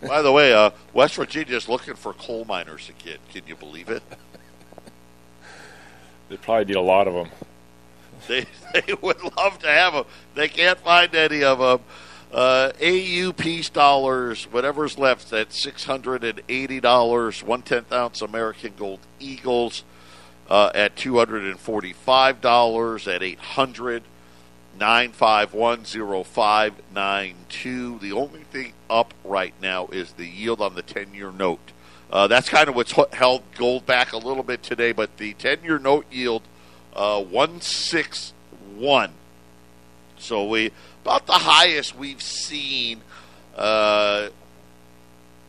By 0.05 0.21
the 0.21 0.33
way, 0.33 0.51
uh, 0.51 0.71
West 0.91 1.15
Virginia 1.15 1.55
is 1.55 1.69
looking 1.69 1.93
for 1.93 2.11
coal 2.11 2.43
miners 2.43 2.89
again. 2.89 3.19
Can 3.31 3.43
you 3.47 3.55
believe 3.55 3.87
it? 3.87 4.03
They 6.29 6.37
probably 6.37 6.65
need 6.65 6.77
a 6.77 6.81
lot 6.81 7.07
of 7.07 7.13
them. 7.13 7.29
They 8.27 8.45
they 8.73 8.93
would 9.01 9.21
love 9.37 9.59
to 9.59 9.67
have 9.67 9.93
them. 9.93 10.05
They 10.33 10.47
can't 10.49 10.79
find 10.79 11.13
any 11.13 11.43
of 11.43 11.59
them. 11.59 11.79
Uh, 12.33 12.71
AU 12.81 13.31
peace 13.31 13.69
dollars, 13.69 14.45
whatever's 14.45 14.97
left, 14.97 15.31
at 15.33 15.53
six 15.53 15.85
hundred 15.85 16.23
and 16.23 16.41
eighty 16.49 16.79
dollars. 16.79 17.43
One 17.43 17.61
tenth 17.61 17.93
ounce 17.93 18.23
American 18.23 18.73
Gold 18.75 19.01
Eagles 19.19 19.83
uh, 20.49 20.71
at 20.73 20.95
two 20.95 21.17
hundred 21.17 21.43
and 21.43 21.59
forty-five 21.59 22.41
dollars. 22.41 23.07
At 23.07 23.21
eight 23.21 23.37
hundred 23.37 24.01
nine 24.79 25.11
five 25.11 25.53
one 25.53 25.85
zero 25.85 26.23
five 26.23 26.73
nine 26.91 27.35
two. 27.49 27.99
The 27.99 28.13
only 28.13 28.45
thing 28.45 28.73
up 28.89 29.13
right 29.23 29.53
now 29.61 29.85
is 29.87 30.13
the 30.13 30.25
yield 30.25 30.59
on 30.59 30.73
the 30.73 30.81
ten-year 30.81 31.31
note. 31.31 31.71
Uh, 32.11 32.25
that's 32.25 32.49
kind 32.49 32.67
of 32.67 32.75
what's 32.75 32.93
held 33.13 33.43
gold 33.57 33.85
back 33.85 34.11
a 34.11 34.17
little 34.17 34.43
bit 34.43 34.63
today, 34.63 34.91
but 34.91 35.17
the 35.17 35.33
ten-year 35.33 35.77
note 35.77 36.07
yield 36.11 36.41
uh, 36.95 37.21
one 37.21 37.61
six 37.61 38.33
one. 38.75 39.11
So 40.17 40.47
we 40.47 40.71
about 41.03 41.27
the 41.27 41.33
highest 41.33 41.97
we've 41.97 42.21
seen, 42.21 43.01
uh, 43.57 44.29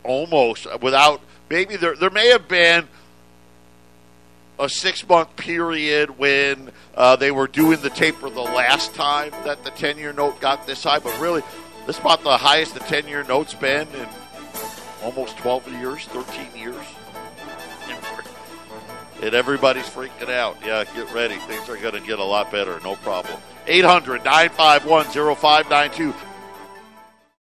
almost 0.02 0.66
without 0.82 1.20
maybe 1.48 1.76
there 1.76 1.94
there 1.94 2.10
may 2.10 2.28
have 2.30 2.48
been 2.48 2.88
a 4.58 4.68
six 4.68 5.08
month 5.08 5.34
period 5.36 6.18
when 6.18 6.72
uh, 6.96 7.14
they 7.14 7.30
were 7.30 7.46
doing 7.46 7.80
the 7.82 7.90
taper 7.90 8.28
the 8.28 8.40
last 8.40 8.94
time 8.94 9.30
that 9.44 9.62
the 9.62 9.70
ten 9.70 9.96
year 9.96 10.12
note 10.12 10.40
got 10.40 10.66
this 10.66 10.82
high, 10.82 10.98
but 10.98 11.16
really 11.20 11.42
this 11.86 11.96
is 11.96 12.00
about 12.00 12.24
the 12.24 12.36
highest 12.36 12.74
the 12.74 12.80
ten 12.80 13.06
year 13.06 13.22
note's 13.22 13.54
been 13.54 13.86
in 13.94 14.08
almost 15.04 15.36
twelve 15.36 15.66
years, 15.68 16.04
thirteen 16.06 16.50
years. 16.60 16.84
And 19.24 19.34
everybody's 19.34 19.88
freaking 19.88 20.28
out. 20.28 20.58
Yeah, 20.62 20.84
get 20.84 21.10
ready. 21.14 21.36
Things 21.36 21.66
are 21.70 21.78
going 21.78 21.94
to 21.94 22.00
get 22.00 22.18
a 22.18 22.24
lot 22.24 22.52
better. 22.52 22.78
No 22.80 22.94
problem. 22.96 23.40
800 23.66 24.22
951 24.22 25.36
0592. 25.36 26.12